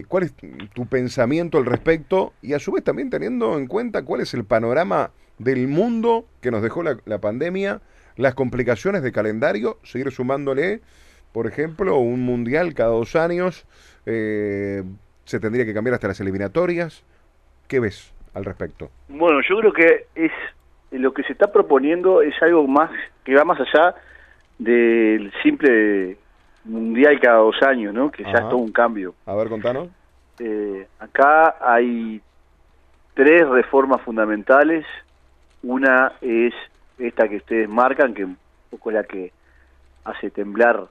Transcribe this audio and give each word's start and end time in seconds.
¿Cuál 0.09 0.25
es 0.25 0.35
tu 0.75 0.85
pensamiento 0.87 1.57
al 1.57 1.64
respecto? 1.64 2.35
Y 2.42 2.52
a 2.52 2.59
su 2.59 2.73
vez 2.73 2.85
también 2.85 3.09
teniendo 3.09 3.57
en 3.57 3.66
cuenta 3.66 4.02
cuál 4.02 4.21
es 4.21 4.35
el 4.35 4.45
panorama 4.45 5.12
del 5.38 5.66
mundo 5.66 6.26
que 6.42 6.50
nos 6.50 6.62
dejó 6.62 6.83
la 6.83 7.18
pandemia, 7.23 7.80
las 8.16 8.35
complicaciones 8.35 9.02
de 9.02 9.12
calendario, 9.12 9.78
seguir 9.85 10.11
sumándole, 10.12 10.83
por 11.33 11.47
ejemplo, 11.47 11.97
un 11.99 12.21
mundial 12.21 12.75
cada 12.75 12.90
dos 12.90 13.16
años, 13.16 13.64
eh, 14.08 14.82
se 15.24 15.38
tendría 15.38 15.64
que 15.66 15.74
cambiar 15.74 15.94
hasta 15.94 16.08
las 16.08 16.20
eliminatorias. 16.20 17.04
¿Qué 17.66 17.80
ves 17.80 18.12
al 18.34 18.44
respecto? 18.44 18.90
Bueno, 19.08 19.40
yo 19.46 19.58
creo 19.58 19.72
que 19.72 20.06
es 20.14 20.33
lo 20.90 21.12
que 21.12 21.22
se 21.24 21.33
está 21.33 21.52
proponiendo 21.52 22.22
es 22.22 22.35
algo 22.42 22.66
más 22.66 22.90
que 23.24 23.35
va 23.35 23.44
más 23.44 23.61
allá 23.61 23.94
del 24.59 25.30
simple 25.42 26.16
mundial 26.64 27.20
cada 27.20 27.38
dos 27.38 27.62
años, 27.62 27.92
¿no? 27.92 28.11
Que 28.11 28.24
ya 28.24 28.30
es 28.30 28.48
todo 28.48 28.56
un 28.56 28.72
cambio. 28.72 29.14
A 29.26 29.35
ver, 29.35 29.48
contanos. 29.48 29.88
Eh, 30.38 30.87
acá 30.98 31.56
hay 31.61 32.20
tres 33.14 33.46
reformas 33.46 34.00
fundamentales. 34.00 34.87
Una 35.62 36.12
es 36.22 36.54
esta 36.98 37.28
que 37.28 37.37
ustedes 37.37 37.68
marcan, 37.68 38.14
que 38.14 38.24
un 38.24 38.38
poco 38.70 38.90
la 38.90 39.04
que 39.04 39.33
hace 40.04 40.30
temblar 40.30 40.87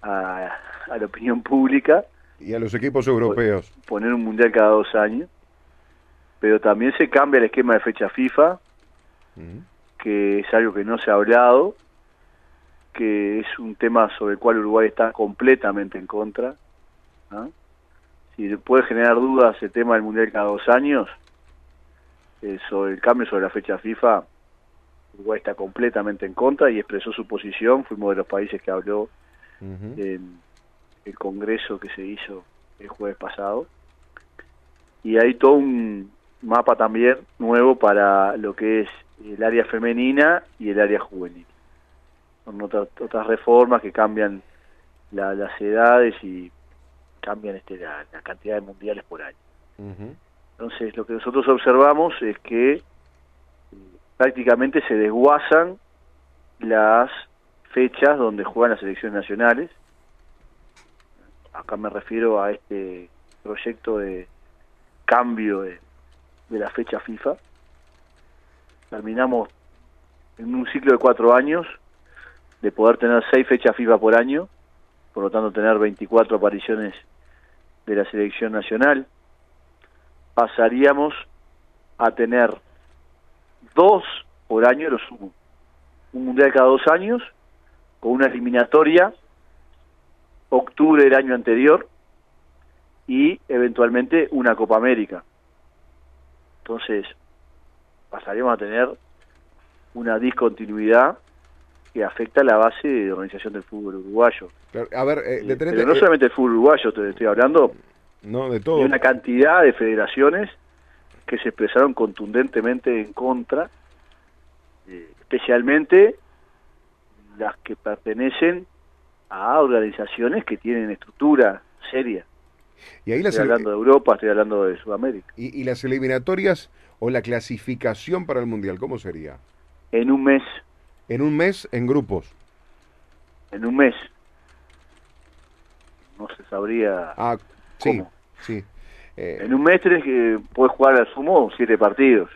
a, 0.00 0.56
a 0.90 0.98
la 0.98 1.06
opinión 1.06 1.42
pública, 1.42 2.04
Y 2.44 2.54
a 2.54 2.58
los 2.58 2.74
equipos 2.74 3.06
europeos. 3.06 3.72
poner 3.86 4.12
un 4.12 4.22
mundial 4.22 4.52
cada 4.52 4.68
dos 4.68 4.94
años. 4.94 5.28
Pero 6.40 6.60
también 6.60 6.92
se 6.98 7.08
cambia 7.08 7.38
el 7.38 7.44
esquema 7.44 7.74
de 7.74 7.80
fecha 7.80 8.08
FIFA, 8.10 8.58
Ujú. 9.36 9.62
que 9.98 10.40
es 10.40 10.52
algo 10.52 10.74
que 10.74 10.84
no 10.84 10.98
se 10.98 11.10
ha 11.10 11.14
hablado, 11.14 11.74
que 12.92 13.40
es 13.40 13.58
un 13.58 13.74
tema 13.74 14.10
sobre 14.18 14.34
el 14.34 14.38
cual 14.38 14.58
Uruguay 14.58 14.88
está 14.88 15.12
completamente 15.12 15.96
en 15.98 16.06
contra. 16.06 16.54
¿ah? 17.30 17.48
Si 18.36 18.54
puede 18.56 18.84
generar 18.84 19.14
dudas 19.14 19.56
el 19.62 19.70
tema 19.70 19.94
del 19.94 20.02
Mundial 20.02 20.30
cada 20.30 20.46
dos 20.46 20.68
años, 20.68 21.08
eh, 22.42 22.58
sobre 22.68 22.92
el 22.92 23.00
cambio 23.00 23.26
sobre 23.26 23.44
la 23.44 23.50
fecha 23.50 23.78
FIFA, 23.78 24.24
Uruguay 25.14 25.38
está 25.38 25.54
completamente 25.54 26.26
en 26.26 26.34
contra 26.34 26.70
y 26.70 26.78
expresó 26.78 27.10
su 27.12 27.26
posición, 27.26 27.84
fuimos 27.84 28.10
de 28.10 28.16
los 28.16 28.26
países 28.26 28.60
que 28.60 28.70
habló 28.70 29.08
en 29.96 30.38
el 31.04 31.18
congreso 31.18 31.78
que 31.78 31.88
se 31.90 32.02
hizo 32.02 32.44
el 32.78 32.88
jueves 32.88 33.16
pasado. 33.16 33.66
Y 35.02 35.18
hay 35.18 35.34
todo 35.34 35.52
un 35.54 36.10
mapa 36.42 36.76
también 36.76 37.18
nuevo 37.38 37.76
para 37.76 38.36
lo 38.36 38.54
que 38.54 38.80
es 38.82 38.88
el 39.24 39.42
área 39.42 39.64
femenina 39.66 40.42
y 40.58 40.70
el 40.70 40.80
área 40.80 40.98
juvenil. 41.00 41.46
Son 42.44 42.60
otras, 42.62 42.88
otras 43.00 43.26
reformas 43.26 43.80
que 43.82 43.92
cambian 43.92 44.42
la- 45.12 45.34
las 45.34 45.58
edades 45.60 46.14
y 46.22 46.50
cambian 47.20 47.56
este, 47.56 47.78
la, 47.78 48.04
la 48.12 48.20
cantidad 48.22 48.56
de 48.56 48.60
mundiales 48.62 49.04
por 49.04 49.22
año. 49.22 49.36
Entonces, 50.58 50.96
lo 50.96 51.04
que 51.06 51.14
nosotros 51.14 51.46
observamos 51.48 52.14
es 52.22 52.38
que 52.40 52.74
eh, 52.74 52.82
prácticamente 54.16 54.82
se 54.86 54.94
desguazan 54.94 55.78
las 56.60 57.10
fechas 57.72 58.16
donde 58.18 58.44
juegan 58.44 58.70
las 58.72 58.80
selecciones 58.80 59.14
nacionales. 59.20 59.70
Acá 61.54 61.76
me 61.76 61.88
refiero 61.88 62.42
a 62.42 62.50
este 62.50 63.08
proyecto 63.42 63.98
de 63.98 64.28
cambio 65.06 65.62
de, 65.62 65.80
la 66.50 66.70
fecha 66.70 67.00
FIFA. 67.00 67.34
Terminamos 68.90 69.48
en 70.38 70.54
un 70.54 70.66
ciclo 70.66 70.92
de 70.92 70.98
cuatro 70.98 71.34
años 71.34 71.66
de 72.62 72.70
poder 72.70 72.96
tener 72.98 73.24
seis 73.30 73.46
fechas 73.46 73.74
FIFA 73.74 73.98
por 73.98 74.14
año, 74.14 74.48
por 75.12 75.24
lo 75.24 75.30
tanto 75.30 75.50
tener 75.50 75.78
24 75.78 76.36
apariciones 76.36 76.94
de 77.86 77.96
la 77.96 78.04
selección 78.10 78.52
nacional 78.52 79.06
pasaríamos 80.34 81.14
a 81.96 82.10
tener 82.10 82.52
dos 83.74 84.04
por 84.48 84.66
año, 84.68 84.90
lo 84.90 84.98
sumo. 84.98 85.32
Un 86.12 86.26
mundial 86.26 86.52
cada 86.52 86.66
dos 86.66 86.82
años, 86.88 87.22
con 88.00 88.12
una 88.12 88.26
eliminatoria, 88.26 89.12
octubre 90.56 91.04
del 91.04 91.14
año 91.14 91.34
anterior, 91.34 91.88
y 93.06 93.38
eventualmente 93.48 94.28
una 94.30 94.54
Copa 94.54 94.76
América. 94.76 95.22
Entonces, 96.62 97.06
pasaríamos 98.10 98.54
a 98.54 98.56
tener 98.56 98.88
una 99.94 100.18
discontinuidad 100.18 101.18
que 101.92 102.02
afecta 102.02 102.42
la 102.42 102.56
base 102.56 102.88
de 102.88 103.12
organización 103.12 103.52
del 103.52 103.62
fútbol 103.62 103.96
uruguayo. 103.96 104.48
Pero, 104.72 104.88
A 104.96 105.04
ver, 105.04 105.18
eh, 105.18 105.56
Pero 105.56 105.86
no 105.86 105.92
eh, 105.92 105.98
solamente 105.98 106.26
el 106.26 106.32
fútbol 106.32 106.52
uruguayo, 106.52 106.92
te 106.92 107.10
estoy 107.10 107.26
hablando, 107.26 107.72
no, 108.22 108.50
de 108.50 108.60
todo. 108.60 108.80
una 108.80 108.98
cantidad 108.98 109.62
de 109.62 109.72
federaciones 109.74 110.50
que 111.26 111.38
se 111.38 111.50
expresaron 111.50 111.94
contundentemente 111.94 113.00
en 113.00 113.12
contra, 113.12 113.70
eh, 114.88 115.08
especialmente 115.20 116.16
las 117.38 117.56
que 117.58 117.76
pertenecen 117.76 118.66
a 119.34 119.60
organizaciones 119.60 120.44
que 120.44 120.56
tienen 120.56 120.90
estructura 120.90 121.62
seria. 121.90 122.24
Y 123.04 123.12
ahí 123.12 123.22
las, 123.22 123.34
Estoy 123.34 123.50
hablando 123.50 123.70
de 123.70 123.76
Europa, 123.76 124.14
estoy 124.14 124.28
hablando 124.28 124.64
de 124.64 124.76
Sudamérica. 124.78 125.32
y, 125.36 125.60
y 125.60 125.64
las 125.64 125.82
eliminatorias 125.84 126.70
o 127.00 127.10
la 127.10 127.22
clasificación 127.22 128.26
para 128.26 128.40
el 128.40 128.46
Mundial, 128.46 128.78
¿cómo 128.78 128.98
sería? 128.98 129.38
En 129.92 130.10
un 130.10 130.22
mes, 130.24 130.42
En 131.08 131.20
un 131.22 131.36
mes, 131.36 131.68
en 131.72 131.86
grupos. 131.86 132.32
en 133.50 133.64
un 133.66 133.76
mes, 133.76 133.94
no 136.18 136.28
se 136.36 136.44
sabría. 136.44 137.12
Ah, 137.16 137.36
sí, 137.78 137.90
¿Cómo? 137.90 138.12
sí. 138.40 138.62
Eh, 139.16 139.38
En 139.42 139.54
un 139.54 139.62
mes 139.62 139.80
tenés 139.80 140.02
que 140.02 140.38
puedes 140.52 140.72
jugar 140.76 140.94
al 140.96 141.12
sumo 141.14 141.50
siete 141.56 141.76
partidos, 141.78 142.30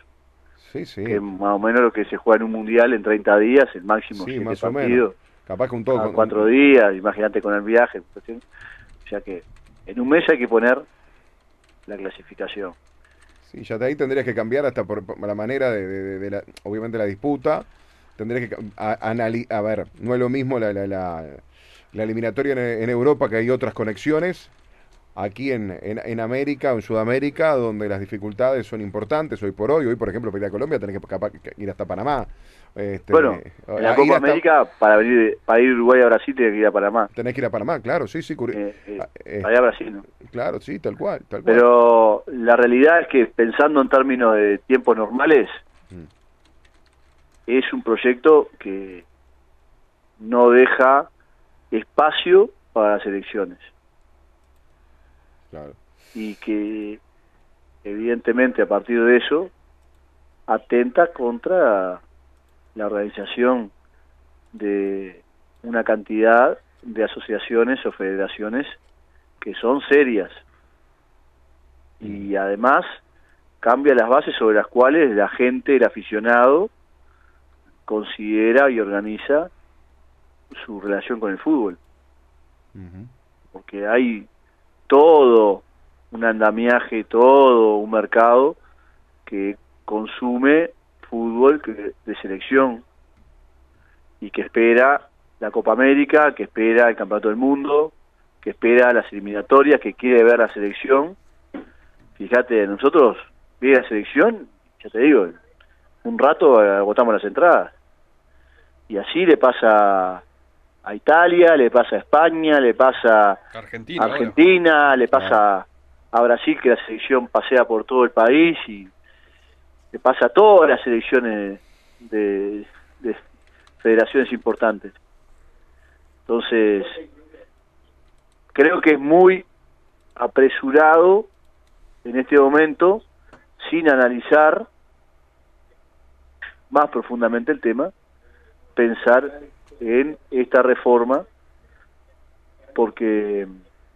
sí, 0.71 0.85
sí. 0.85 1.03
que 1.03 1.15
es 1.15 1.21
más 1.21 1.55
o 1.55 1.59
menos 1.59 1.81
lo 1.81 1.91
que 1.91 2.05
se 2.05 2.17
juega 2.17 2.37
en 2.37 2.43
un 2.43 2.51
mundial 2.51 2.93
en 2.93 3.03
30 3.03 3.37
días, 3.39 3.65
el 3.75 3.83
máximo 3.83 4.23
Sí, 4.25 4.31
siete 4.31 4.45
más 4.45 4.63
o 4.63 4.71
partidos. 4.71 5.09
menos. 5.15 5.28
Capaz 5.49 5.67
con 5.67 5.83
todo. 5.83 5.99
con- 6.03 6.13
cuatro 6.13 6.45
días, 6.45 6.95
imagínate 6.95 7.41
con 7.41 7.55
el 7.55 7.61
viaje. 7.61 8.01
cuestión. 8.13 8.37
O 8.37 9.09
sea 9.09 9.19
que 9.21 9.41
en 9.87 9.99
un 9.99 10.07
mes 10.07 10.23
hay 10.29 10.37
que 10.37 10.47
poner 10.47 10.77
la 11.87 11.97
clasificación. 11.97 12.73
Sí, 13.51 13.63
ya 13.63 13.79
de 13.79 13.87
ahí 13.87 13.95
tendrías 13.95 14.23
que 14.25 14.35
cambiar 14.35 14.67
hasta 14.67 14.83
por, 14.83 15.03
por 15.03 15.19
la 15.19 15.33
manera 15.33 15.71
de, 15.71 15.87
de- 15.87 16.19
de 16.19 16.29
la, 16.29 16.43
obviamente 16.61 16.99
la 16.99 17.05
disputa. 17.05 17.63
Tendrías 18.15 18.47
que 18.47 18.57
a, 18.77 19.11
anali- 19.11 19.47
a 19.51 19.61
ver, 19.61 19.87
no 19.99 20.13
es 20.13 20.19
lo 20.19 20.29
mismo 20.29 20.59
la, 20.59 20.71
la, 20.71 20.85
la, 20.85 21.25
la 21.93 22.03
eliminatoria 22.03 22.51
en, 22.51 22.59
en 22.83 22.89
Europa 22.91 23.27
que 23.27 23.37
hay 23.37 23.49
otras 23.49 23.73
conexiones. 23.73 24.51
Aquí 25.15 25.51
en, 25.51 25.75
en, 25.81 25.99
en 26.05 26.19
América 26.19 26.73
o 26.73 26.75
en 26.75 26.83
Sudamérica, 26.83 27.53
donde 27.55 27.89
las 27.89 27.99
dificultades 27.99 28.67
son 28.67 28.81
importantes 28.81 29.41
hoy 29.41 29.51
por 29.51 29.71
hoy. 29.71 29.87
Hoy, 29.87 29.95
por 29.95 30.09
ejemplo, 30.09 30.29
para 30.31 30.43
ir 30.43 30.47
a 30.47 30.51
Colombia 30.51 30.77
tenés 30.77 30.95
que 30.99 31.07
capaz 31.07 31.31
que 31.31 31.53
ir 31.57 31.69
hasta 31.71 31.85
Panamá. 31.85 32.27
Este, 32.75 33.11
bueno, 33.11 33.31
a- 33.67 33.77
en 33.77 33.83
la 33.83 33.95
Copa 33.95 34.15
hasta- 34.15 34.17
América, 34.27 34.71
para 34.77 34.97
venir 34.97 35.39
para 35.43 35.59
ir 35.61 35.71
a 35.71 35.73
Uruguay 35.73 36.01
a 36.01 36.05
Brasil, 36.05 36.35
tiene 36.35 36.51
que 36.51 36.57
ir 36.59 36.65
a 36.67 36.71
Panamá. 36.71 37.09
Tenés 37.13 37.33
que 37.33 37.41
ir 37.41 37.45
a 37.45 37.49
Panamá, 37.49 37.79
claro, 37.81 38.07
sí, 38.07 38.21
sí. 38.21 38.35
curi- 38.35 38.55
Eh, 38.55 38.75
eh, 38.87 38.97
ah, 39.01 39.09
eh, 39.25 39.39
para 39.41 39.53
ir 39.53 39.57
a 39.59 39.61
Brasil, 39.61 39.93
¿no? 39.95 40.03
claro, 40.31 40.61
sí, 40.61 40.79
tal 40.79 40.95
cual, 40.97 41.25
tal 41.27 41.43
cual. 41.43 41.55
Pero 41.55 42.23
la 42.27 42.55
realidad 42.55 43.01
es 43.01 43.07
que 43.07 43.25
pensando 43.25 43.81
en 43.81 43.89
términos 43.89 44.35
de 44.35 44.59
tiempos 44.59 44.95
normales, 44.95 45.49
Mm. 45.89 46.03
es 47.47 47.73
un 47.73 47.81
proyecto 47.83 48.51
que 48.59 49.05
no 50.19 50.51
deja 50.51 51.09
espacio 51.71 52.51
para 52.71 52.97
las 52.97 53.05
elecciones 53.05 53.57
Claro. 55.49 55.73
y 56.13 56.35
que 56.35 56.99
evidentemente 57.83 58.61
a 58.61 58.67
partir 58.67 59.03
de 59.03 59.17
eso 59.17 59.51
atenta 60.45 61.11
contra 61.13 62.01
la 62.75 62.85
organización 62.85 63.71
de 64.53 65.21
una 65.63 65.83
cantidad 65.83 66.57
de 66.81 67.03
asociaciones 67.03 67.85
o 67.85 67.91
federaciones 67.91 68.65
que 69.39 69.53
son 69.55 69.81
serias. 69.89 70.31
Y 71.99 72.35
además 72.35 72.85
cambia 73.59 73.93
las 73.93 74.07
bases 74.07 74.35
sobre 74.37 74.55
las 74.55 74.67
cuales 74.67 75.15
la 75.15 75.27
gente, 75.27 75.75
el 75.75 75.83
aficionado, 75.83 76.69
considera 77.85 78.69
y 78.69 78.79
organiza 78.79 79.49
su 80.65 80.79
relación 80.79 81.19
con 81.19 81.31
el 81.31 81.39
fútbol. 81.39 81.77
Porque 83.51 83.87
hay 83.87 84.27
todo 84.87 85.63
un 86.11 86.23
andamiaje, 86.23 87.03
todo 87.03 87.77
un 87.77 87.91
mercado 87.91 88.55
que 89.25 89.57
consume 89.85 90.71
fútbol 91.09 91.61
que- 91.61 91.91
de 92.05 92.15
selección 92.21 92.83
y 94.21 94.29
que 94.31 94.41
espera 94.41 95.01
la 95.39 95.51
Copa 95.51 95.71
América, 95.71 96.33
que 96.35 96.43
espera 96.43 96.89
el 96.89 96.95
Campeonato 96.95 97.29
del 97.29 97.37
Mundo, 97.37 97.93
que 98.41 98.51
espera 98.51 98.91
las 98.93 99.11
eliminatorias, 99.11 99.79
que 99.79 99.93
quiere 99.93 100.23
ver 100.23 100.39
la 100.39 100.51
selección. 100.53 101.15
Fíjate, 102.15 102.67
nosotros, 102.67 103.17
ve 103.61 103.73
la 103.73 103.87
selección, 103.87 104.47
ya 104.83 104.89
te 104.89 104.99
digo, 104.99 105.29
un 106.03 106.17
rato 106.19 106.59
agotamos 106.59 107.13
las 107.13 107.23
entradas. 107.23 107.73
Y 108.87 108.97
así 108.97 109.25
le 109.25 109.37
pasa 109.37 110.23
a 110.83 110.95
Italia, 110.95 111.55
le 111.55 111.69
pasa 111.69 111.95
a 111.97 111.99
España, 111.99 112.59
le 112.59 112.73
pasa 112.73 113.39
Argentina. 113.53 114.01
a 114.01 114.05
ahora. 114.05 114.15
Argentina, 114.17 114.95
le 114.95 115.07
pasa 115.07 115.65
a 116.11 116.21
Brasil 116.21 116.59
que 116.61 116.69
la 116.69 116.85
selección 116.85 117.27
pasea 117.27 117.65
por 117.65 117.83
todo 117.83 118.03
el 118.03 118.11
país 118.11 118.57
y 118.67 118.87
le 119.91 119.99
pasa 119.99 120.27
a 120.27 120.29
todas 120.29 120.69
las 120.69 120.81
selecciones 120.81 121.59
de, 121.99 122.65
de 122.99 123.15
federaciones 123.79 124.31
importantes. 124.31 124.93
Entonces, 126.21 126.85
creo 128.53 128.81
que 128.81 128.91
es 128.91 128.99
muy 128.99 129.45
apresurado 130.15 131.27
en 132.03 132.17
este 132.19 132.37
momento, 132.37 133.01
sin 133.69 133.89
analizar 133.89 134.67
más 136.69 136.89
profundamente 136.89 137.51
el 137.51 137.61
tema, 137.61 137.91
pensar 138.75 139.41
en 139.79 140.17
esta 140.31 140.61
reforma 140.61 141.23
porque 142.75 143.47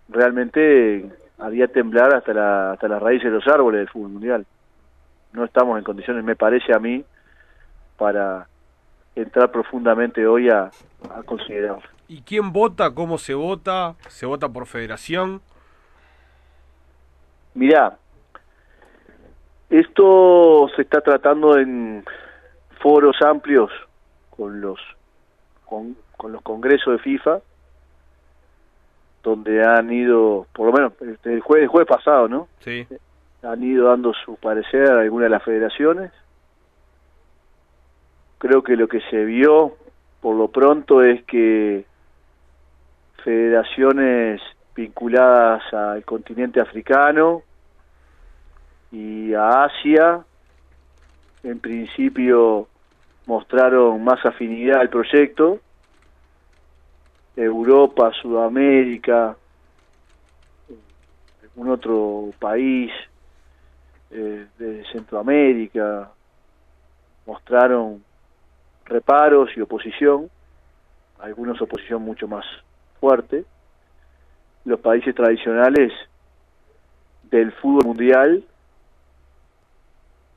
realmente 0.09 1.09
haría 1.39 1.67
temblar 1.67 2.13
hasta 2.13 2.33
la, 2.33 2.71
hasta 2.71 2.87
las 2.87 3.01
raíces 3.01 3.31
de 3.31 3.37
los 3.37 3.47
árboles 3.47 3.79
del 3.79 3.89
fútbol 3.89 4.09
mundial. 4.09 4.45
No 5.33 5.43
estamos 5.43 5.77
en 5.77 5.83
condiciones, 5.83 6.23
me 6.23 6.35
parece 6.35 6.73
a 6.73 6.79
mí, 6.79 7.03
para 7.97 8.47
entrar 9.15 9.51
profundamente 9.51 10.25
hoy 10.25 10.49
a, 10.49 10.71
a 11.09 11.23
considerar. 11.25 11.79
¿Y 12.07 12.21
quién 12.21 12.51
vota? 12.51 12.93
¿Cómo 12.93 13.17
se 13.17 13.33
vota? 13.33 13.95
¿Se 14.07 14.25
vota 14.25 14.49
por 14.49 14.65
federación? 14.65 15.41
Mirá, 17.55 17.97
esto 19.69 20.67
se 20.75 20.83
está 20.83 21.01
tratando 21.01 21.57
en 21.57 22.03
foros 22.81 23.15
amplios 23.21 23.71
con 24.29 24.61
los 24.61 24.79
con, 25.65 25.95
con 26.17 26.31
los 26.31 26.41
congresos 26.41 26.93
de 26.93 26.99
FIFA, 26.99 27.39
donde 29.23 29.63
han 29.63 29.91
ido, 29.91 30.45
por 30.53 30.67
lo 30.67 30.73
menos 30.73 30.93
el 31.23 31.41
jueves, 31.41 31.63
el 31.63 31.67
jueves 31.69 31.87
pasado, 31.87 32.27
¿no? 32.27 32.47
Sí. 32.59 32.85
Han 33.43 33.63
ido 33.63 33.89
dando 33.89 34.13
su 34.13 34.35
parecer 34.37 34.89
a 34.89 35.01
algunas 35.01 35.25
de 35.25 35.29
las 35.29 35.43
federaciones. 35.43 36.11
Creo 38.37 38.63
que 38.63 38.75
lo 38.75 38.87
que 38.87 39.01
se 39.09 39.23
vio 39.25 39.75
por 40.21 40.35
lo 40.35 40.47
pronto 40.47 41.01
es 41.01 41.23
que 41.25 41.85
federaciones 43.23 44.41
vinculadas 44.75 45.61
al 45.73 46.03
continente 46.05 46.59
africano 46.59 47.43
y 48.91 49.33
a 49.33 49.65
Asia, 49.65 50.23
en 51.43 51.59
principio 51.59 52.67
mostraron 53.25 54.03
más 54.03 54.25
afinidad 54.25 54.79
al 54.79 54.89
proyecto. 54.89 55.59
Europa, 57.35 58.11
Sudamérica, 58.21 59.35
algún 61.41 61.69
otro 61.69 62.29
país 62.39 62.91
eh, 64.13 64.45
de 64.59 64.85
Centroamérica 64.91 66.11
mostraron 67.25 68.03
reparos 68.85 69.49
y 69.55 69.61
oposición, 69.61 70.29
algunos 71.19 71.59
oposición 71.61 72.03
mucho 72.03 72.27
más 72.27 72.45
fuerte. 72.99 73.43
Los 74.65 74.79
países 74.79 75.15
tradicionales 75.15 75.91
del 77.23 77.51
fútbol 77.53 77.85
mundial, 77.85 78.43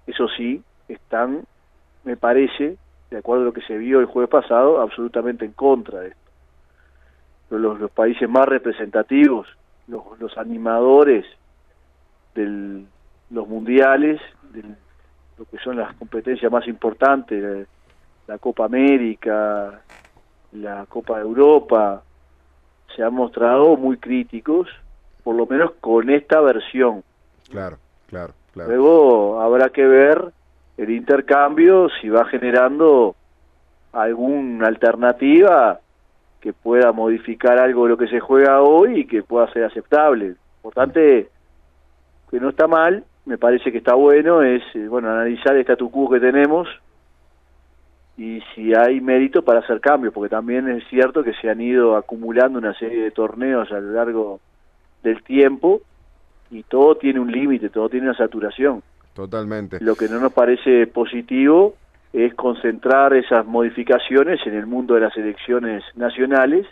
eso 0.07 0.27
sí, 0.29 0.62
están, 0.89 1.45
me 2.05 2.17
parece, 2.17 2.79
de 3.11 3.19
acuerdo 3.19 3.43
a 3.43 3.47
lo 3.47 3.53
que 3.53 3.61
se 3.62 3.77
vio 3.77 4.01
el 4.01 4.07
jueves 4.07 4.31
pasado, 4.31 4.81
absolutamente 4.81 5.45
en 5.45 5.53
contra 5.53 6.01
de 6.01 6.09
esto. 6.09 6.21
Los, 7.51 7.79
los 7.79 7.91
países 7.91 8.27
más 8.29 8.47
representativos, 8.47 9.47
los, 9.87 10.19
los 10.19 10.39
animadores 10.39 11.27
de 12.35 12.87
los 13.31 13.49
mundiales, 13.49 14.21
de 14.53 14.62
lo 15.39 15.45
que 15.45 15.59
son 15.59 15.77
las 15.77 15.95
competencias 15.95 16.51
más 16.51 16.67
importantes, 16.67 17.43
la, 17.43 17.67
la 18.35 18.39
Copa 18.39 18.65
América, 18.65 19.81
la 20.53 20.87
Copa 20.87 21.17
de 21.17 21.23
Europa, 21.23 22.03
se 22.95 23.03
han 23.03 23.15
mostrado 23.15 23.77
muy 23.77 23.99
críticos, 23.99 24.69
por 25.23 25.37
lo 25.37 25.47
menos 25.47 25.73
con 25.81 26.09
esta 26.11 26.41
versión. 26.41 27.03
Claro, 27.51 27.79
claro, 28.09 28.33
claro. 28.53 28.71
Luego 28.71 29.41
habrá 29.41 29.69
que 29.71 29.87
ver 29.87 30.33
el 30.77 30.91
intercambio 30.91 31.89
si 32.01 32.09
va 32.09 32.25
generando 32.27 33.17
alguna 33.93 34.67
alternativa 34.67 35.81
que 36.41 36.53
pueda 36.53 36.93
modificar 36.93 37.59
algo 37.59 37.85
de 37.85 37.91
lo 37.91 37.97
que 37.97 38.09
se 38.09 38.21
juega 38.21 38.61
hoy 38.62 39.01
y 39.01 39.07
que 39.07 39.23
pueda 39.23 39.51
ser 39.53 39.65
aceptable. 39.65 40.37
Importante 40.59 41.29
que 42.31 42.41
no 42.41 42.51
está 42.51 42.67
mal, 42.67 43.05
me 43.27 43.39
parece 43.39 43.71
que 43.71 43.79
está 43.79 43.95
bueno, 43.95 44.43
es 44.43 44.62
eh, 44.75 44.89
bueno 44.89 45.11
analizar 45.11 45.55
el 45.55 45.62
statu 45.62 45.91
quo 45.91 46.09
que 46.09 46.21
tenemos 46.21 46.69
y 48.17 48.41
si 48.55 48.75
hay 48.75 49.01
mérito 49.01 49.43
para 49.43 49.61
hacer 49.61 49.81
cambios, 49.81 50.15
porque 50.15 50.31
también 50.31 50.69
es 50.69 50.85
cierto 50.89 51.23
que 51.23 51.35
se 51.35 51.51
han 51.51 51.61
ido 51.61 51.97
acumulando 51.97 52.59
una 52.59 52.73
serie 52.75 53.03
de 53.03 53.11
torneos 53.11 53.71
a 53.73 53.81
lo 53.81 53.93
largo 53.93 54.41
del 55.03 55.23
tiempo 55.23 55.83
y 56.51 56.62
todo 56.62 56.97
tiene 56.97 57.21
un 57.21 57.31
límite, 57.31 57.69
todo 57.69 57.89
tiene 57.91 58.09
una 58.09 58.17
saturación. 58.17 58.83
Totalmente. 59.12 59.79
Lo 59.81 59.97
que 59.97 60.09
no 60.09 60.19
nos 60.19 60.33
parece 60.33 60.87
positivo 60.87 61.75
es 62.12 62.33
concentrar 62.35 63.12
esas 63.12 63.45
modificaciones 63.45 64.41
en 64.47 64.55
el 64.55 64.67
mundo 64.67 64.95
de 64.95 65.01
las 65.01 65.17
elecciones 65.17 65.85
nacionales, 65.97 66.67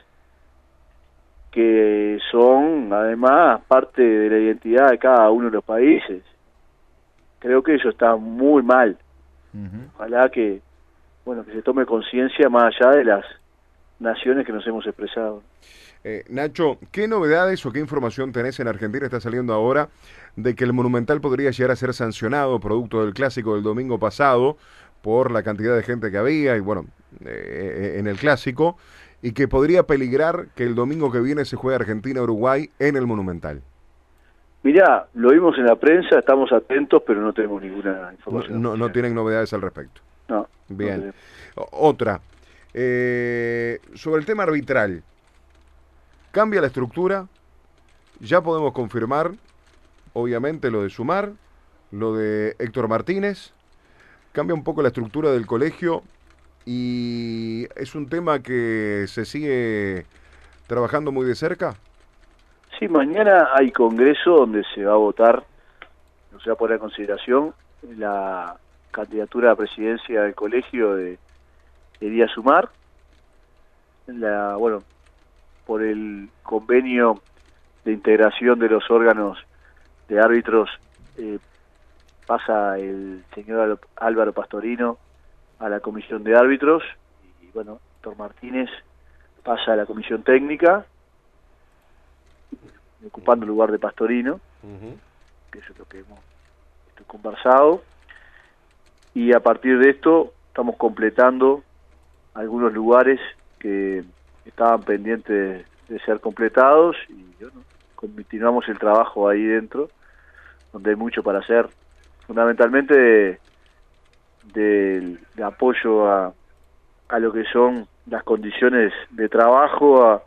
que 1.51 2.19
son 2.31 2.91
además 2.93 3.61
parte 3.69 4.03
de 4.03 4.31
la 4.31 4.39
identidad 4.39 4.91
de 4.91 4.99
cada 4.99 5.31
uno 5.31 5.47
de 5.47 5.53
los 5.53 5.65
países. 5.65 6.23
Creo 7.45 7.63
que 7.63 7.75
eso 7.75 7.91
está 7.91 8.17
muy 8.17 8.63
mal. 8.63 8.97
Ujú. 9.53 9.77
Ojalá 9.97 10.31
que, 10.31 10.63
bueno, 11.27 11.45
que 11.45 11.53
se 11.53 11.61
tome 11.61 11.85
conciencia 11.85 12.49
más 12.49 12.75
allá 12.75 12.93
de 12.93 13.05
las 13.05 13.25
naciones 14.01 14.47
que 14.47 14.53
nos 14.53 14.67
hemos 14.67 14.87
expresado. 14.87 15.43
Eh, 16.05 16.25
Nacho, 16.31 16.79
¿qué 16.91 17.07
novedades 17.07 17.67
o 17.67 17.71
qué 17.71 17.81
información 17.81 18.33
tenés 18.33 18.59
en 18.61 18.69
Argentina? 18.69 19.05
Está 19.05 19.21
saliendo 19.21 19.53
ahora 19.53 19.91
de 20.37 20.55
que 20.55 20.65
el 20.65 20.73
Monumental 20.73 21.21
podría 21.21 21.51
llegar 21.51 21.73
a 21.73 21.77
ser 21.77 21.93
sancionado 21.93 22.59
producto 22.61 23.05
del 23.05 23.13
clásico 23.13 23.53
del 23.53 23.63
domingo 23.63 23.99
pasado 23.99 24.57
por 25.03 25.31
la 25.31 25.43
cantidad 25.43 25.77
de 25.77 25.83
gente 25.83 26.11
que 26.11 26.17
había 26.17 26.57
y 26.57 26.61
bueno, 26.61 26.87
eh, 27.27 27.97
en 27.99 28.07
el 28.07 28.17
clásico 28.17 28.79
y 29.21 29.33
que 29.33 29.49
podría 29.49 29.83
peligrar 29.83 30.47
que 30.55 30.65
el 30.65 30.75
domingo 30.75 31.13
que 31.13 31.21
viene 31.21 31.45
se 31.45 31.57
juegue 31.57 31.77
Argentina-Uruguay 31.77 32.71
en 32.79 32.97
el 32.97 33.07
Monumental. 33.07 33.61
Mirá, 34.65 35.09
lo 35.13 35.31
vimos 35.31 35.59
en 35.59 35.67
la 35.67 35.77
prensa, 35.77 36.19
estamos 36.19 36.51
atentos, 36.51 37.03
pero 37.07 37.21
no 37.21 37.35
tenemos 37.35 37.63
ninguna 37.63 38.11
información. 38.13 38.63
No, 38.63 38.79
no, 38.79 38.91
tienen 38.91 39.15
novedades 39.15 39.53
al 39.53 39.61
respecto. 39.61 40.01
No. 40.27 40.49
Bien. 40.69 41.13
Otra. 41.55 42.23
Eh, 42.73 43.79
sobre 43.93 44.21
el 44.21 44.27
tema 44.27 44.45
arbitral. 44.45 45.03
Cambia 46.33 46.63
la 46.63 46.69
estructura. 46.69 47.29
Ya 48.21 48.41
podemos 48.41 48.73
confirmar, 48.73 49.33
obviamente, 50.15 50.71
lo 50.71 50.83
de 50.83 50.89
Sumar, 50.89 51.33
lo 51.91 52.17
de 52.17 52.57
Héctor 52.59 52.89
Martínez. 52.89 53.53
Cambia 54.33 54.55
un 54.55 54.65
poco 54.65 54.81
la 54.81 54.89
estructura 54.89 55.31
del 55.31 55.47
colegio 55.47 56.03
y 56.65 57.67
es 57.77 57.95
un 57.95 58.09
tema 58.09 58.43
que 58.43 59.05
se 59.09 59.27
sigue 59.27 60.07
trabajando 60.67 61.13
muy 61.13 61.27
de 61.27 61.35
cerca. 61.35 61.77
Sí, 62.85 62.89
mañana 62.91 63.49
hay 63.55 63.71
congreso 63.71 64.37
donde 64.41 64.63
se 64.75 64.85
va 64.85 64.93
a 64.93 64.97
votar, 64.97 65.43
no 66.31 66.39
se 66.39 66.51
va 66.51 66.53
a 66.53 66.59
poner 66.59 66.79
consideración 66.79 67.55
la 67.97 68.57
candidatura 68.91 69.53
a 69.53 69.57
presidencia 69.57 70.21
del 70.21 70.35
colegio 70.35 70.95
de 70.95 71.19
Elías 72.03 72.31
Sumar. 72.33 72.69
La, 74.07 74.57
bueno, 74.57 74.83
por 75.65 75.83
el 75.83 76.29
convenio 76.43 77.23
de 77.87 77.93
integración 77.93 78.59
de 78.59 78.69
los 78.69 78.91
órganos 78.91 79.39
de 80.07 80.21
árbitros 80.21 80.69
eh, 81.17 81.39
pasa 82.27 82.79
el 82.79 83.25
señor 83.35 83.81
Álvaro 83.97 84.35
Pastorino 84.35 84.99
a 85.59 85.71
la 85.71 85.81
comisión 85.81 86.23
de 86.23 86.37
árbitros 86.37 86.83
y 87.41 87.47
bueno, 87.47 87.81
Héctor 87.97 88.19
Martínez 88.19 88.69
pasa 89.43 89.73
a 89.73 89.77
la 89.77 89.87
comisión 89.87 90.23
técnica 90.23 90.85
ocupando 93.07 93.45
el 93.45 93.49
lugar 93.49 93.71
de 93.71 93.79
Pastorino, 93.79 94.41
que 95.51 95.59
eso 95.59 95.73
es 95.73 95.79
lo 95.79 95.85
que 95.87 95.99
hemos 95.99 96.19
conversado, 97.07 97.83
y 99.15 99.33
a 99.33 99.41
partir 99.41 99.79
de 99.79 99.91
esto 99.91 100.33
estamos 100.49 100.77
completando 100.77 101.63
algunos 102.35 102.73
lugares 102.73 103.21
que 103.59 104.05
estaban 104.45 104.83
pendientes 104.83 105.65
de 105.89 105.99
ser 106.01 106.21
completados 106.21 106.97
y 107.09 107.43
bueno, 107.43 107.63
continuamos 107.95 108.69
el 108.69 108.79
trabajo 108.79 109.29
ahí 109.29 109.45
dentro, 109.45 109.89
donde 110.73 110.91
hay 110.91 110.97
mucho 110.97 111.23
para 111.23 111.39
hacer, 111.39 111.69
fundamentalmente 112.27 113.39
de, 114.53 115.19
apoyo 115.43 116.09
a, 116.09 116.33
a 117.09 117.19
lo 117.19 117.33
que 117.33 117.45
son 117.45 117.87
las 118.07 118.23
condiciones 118.25 118.93
de 119.11 119.29
trabajo, 119.29 120.05
a, 120.05 120.23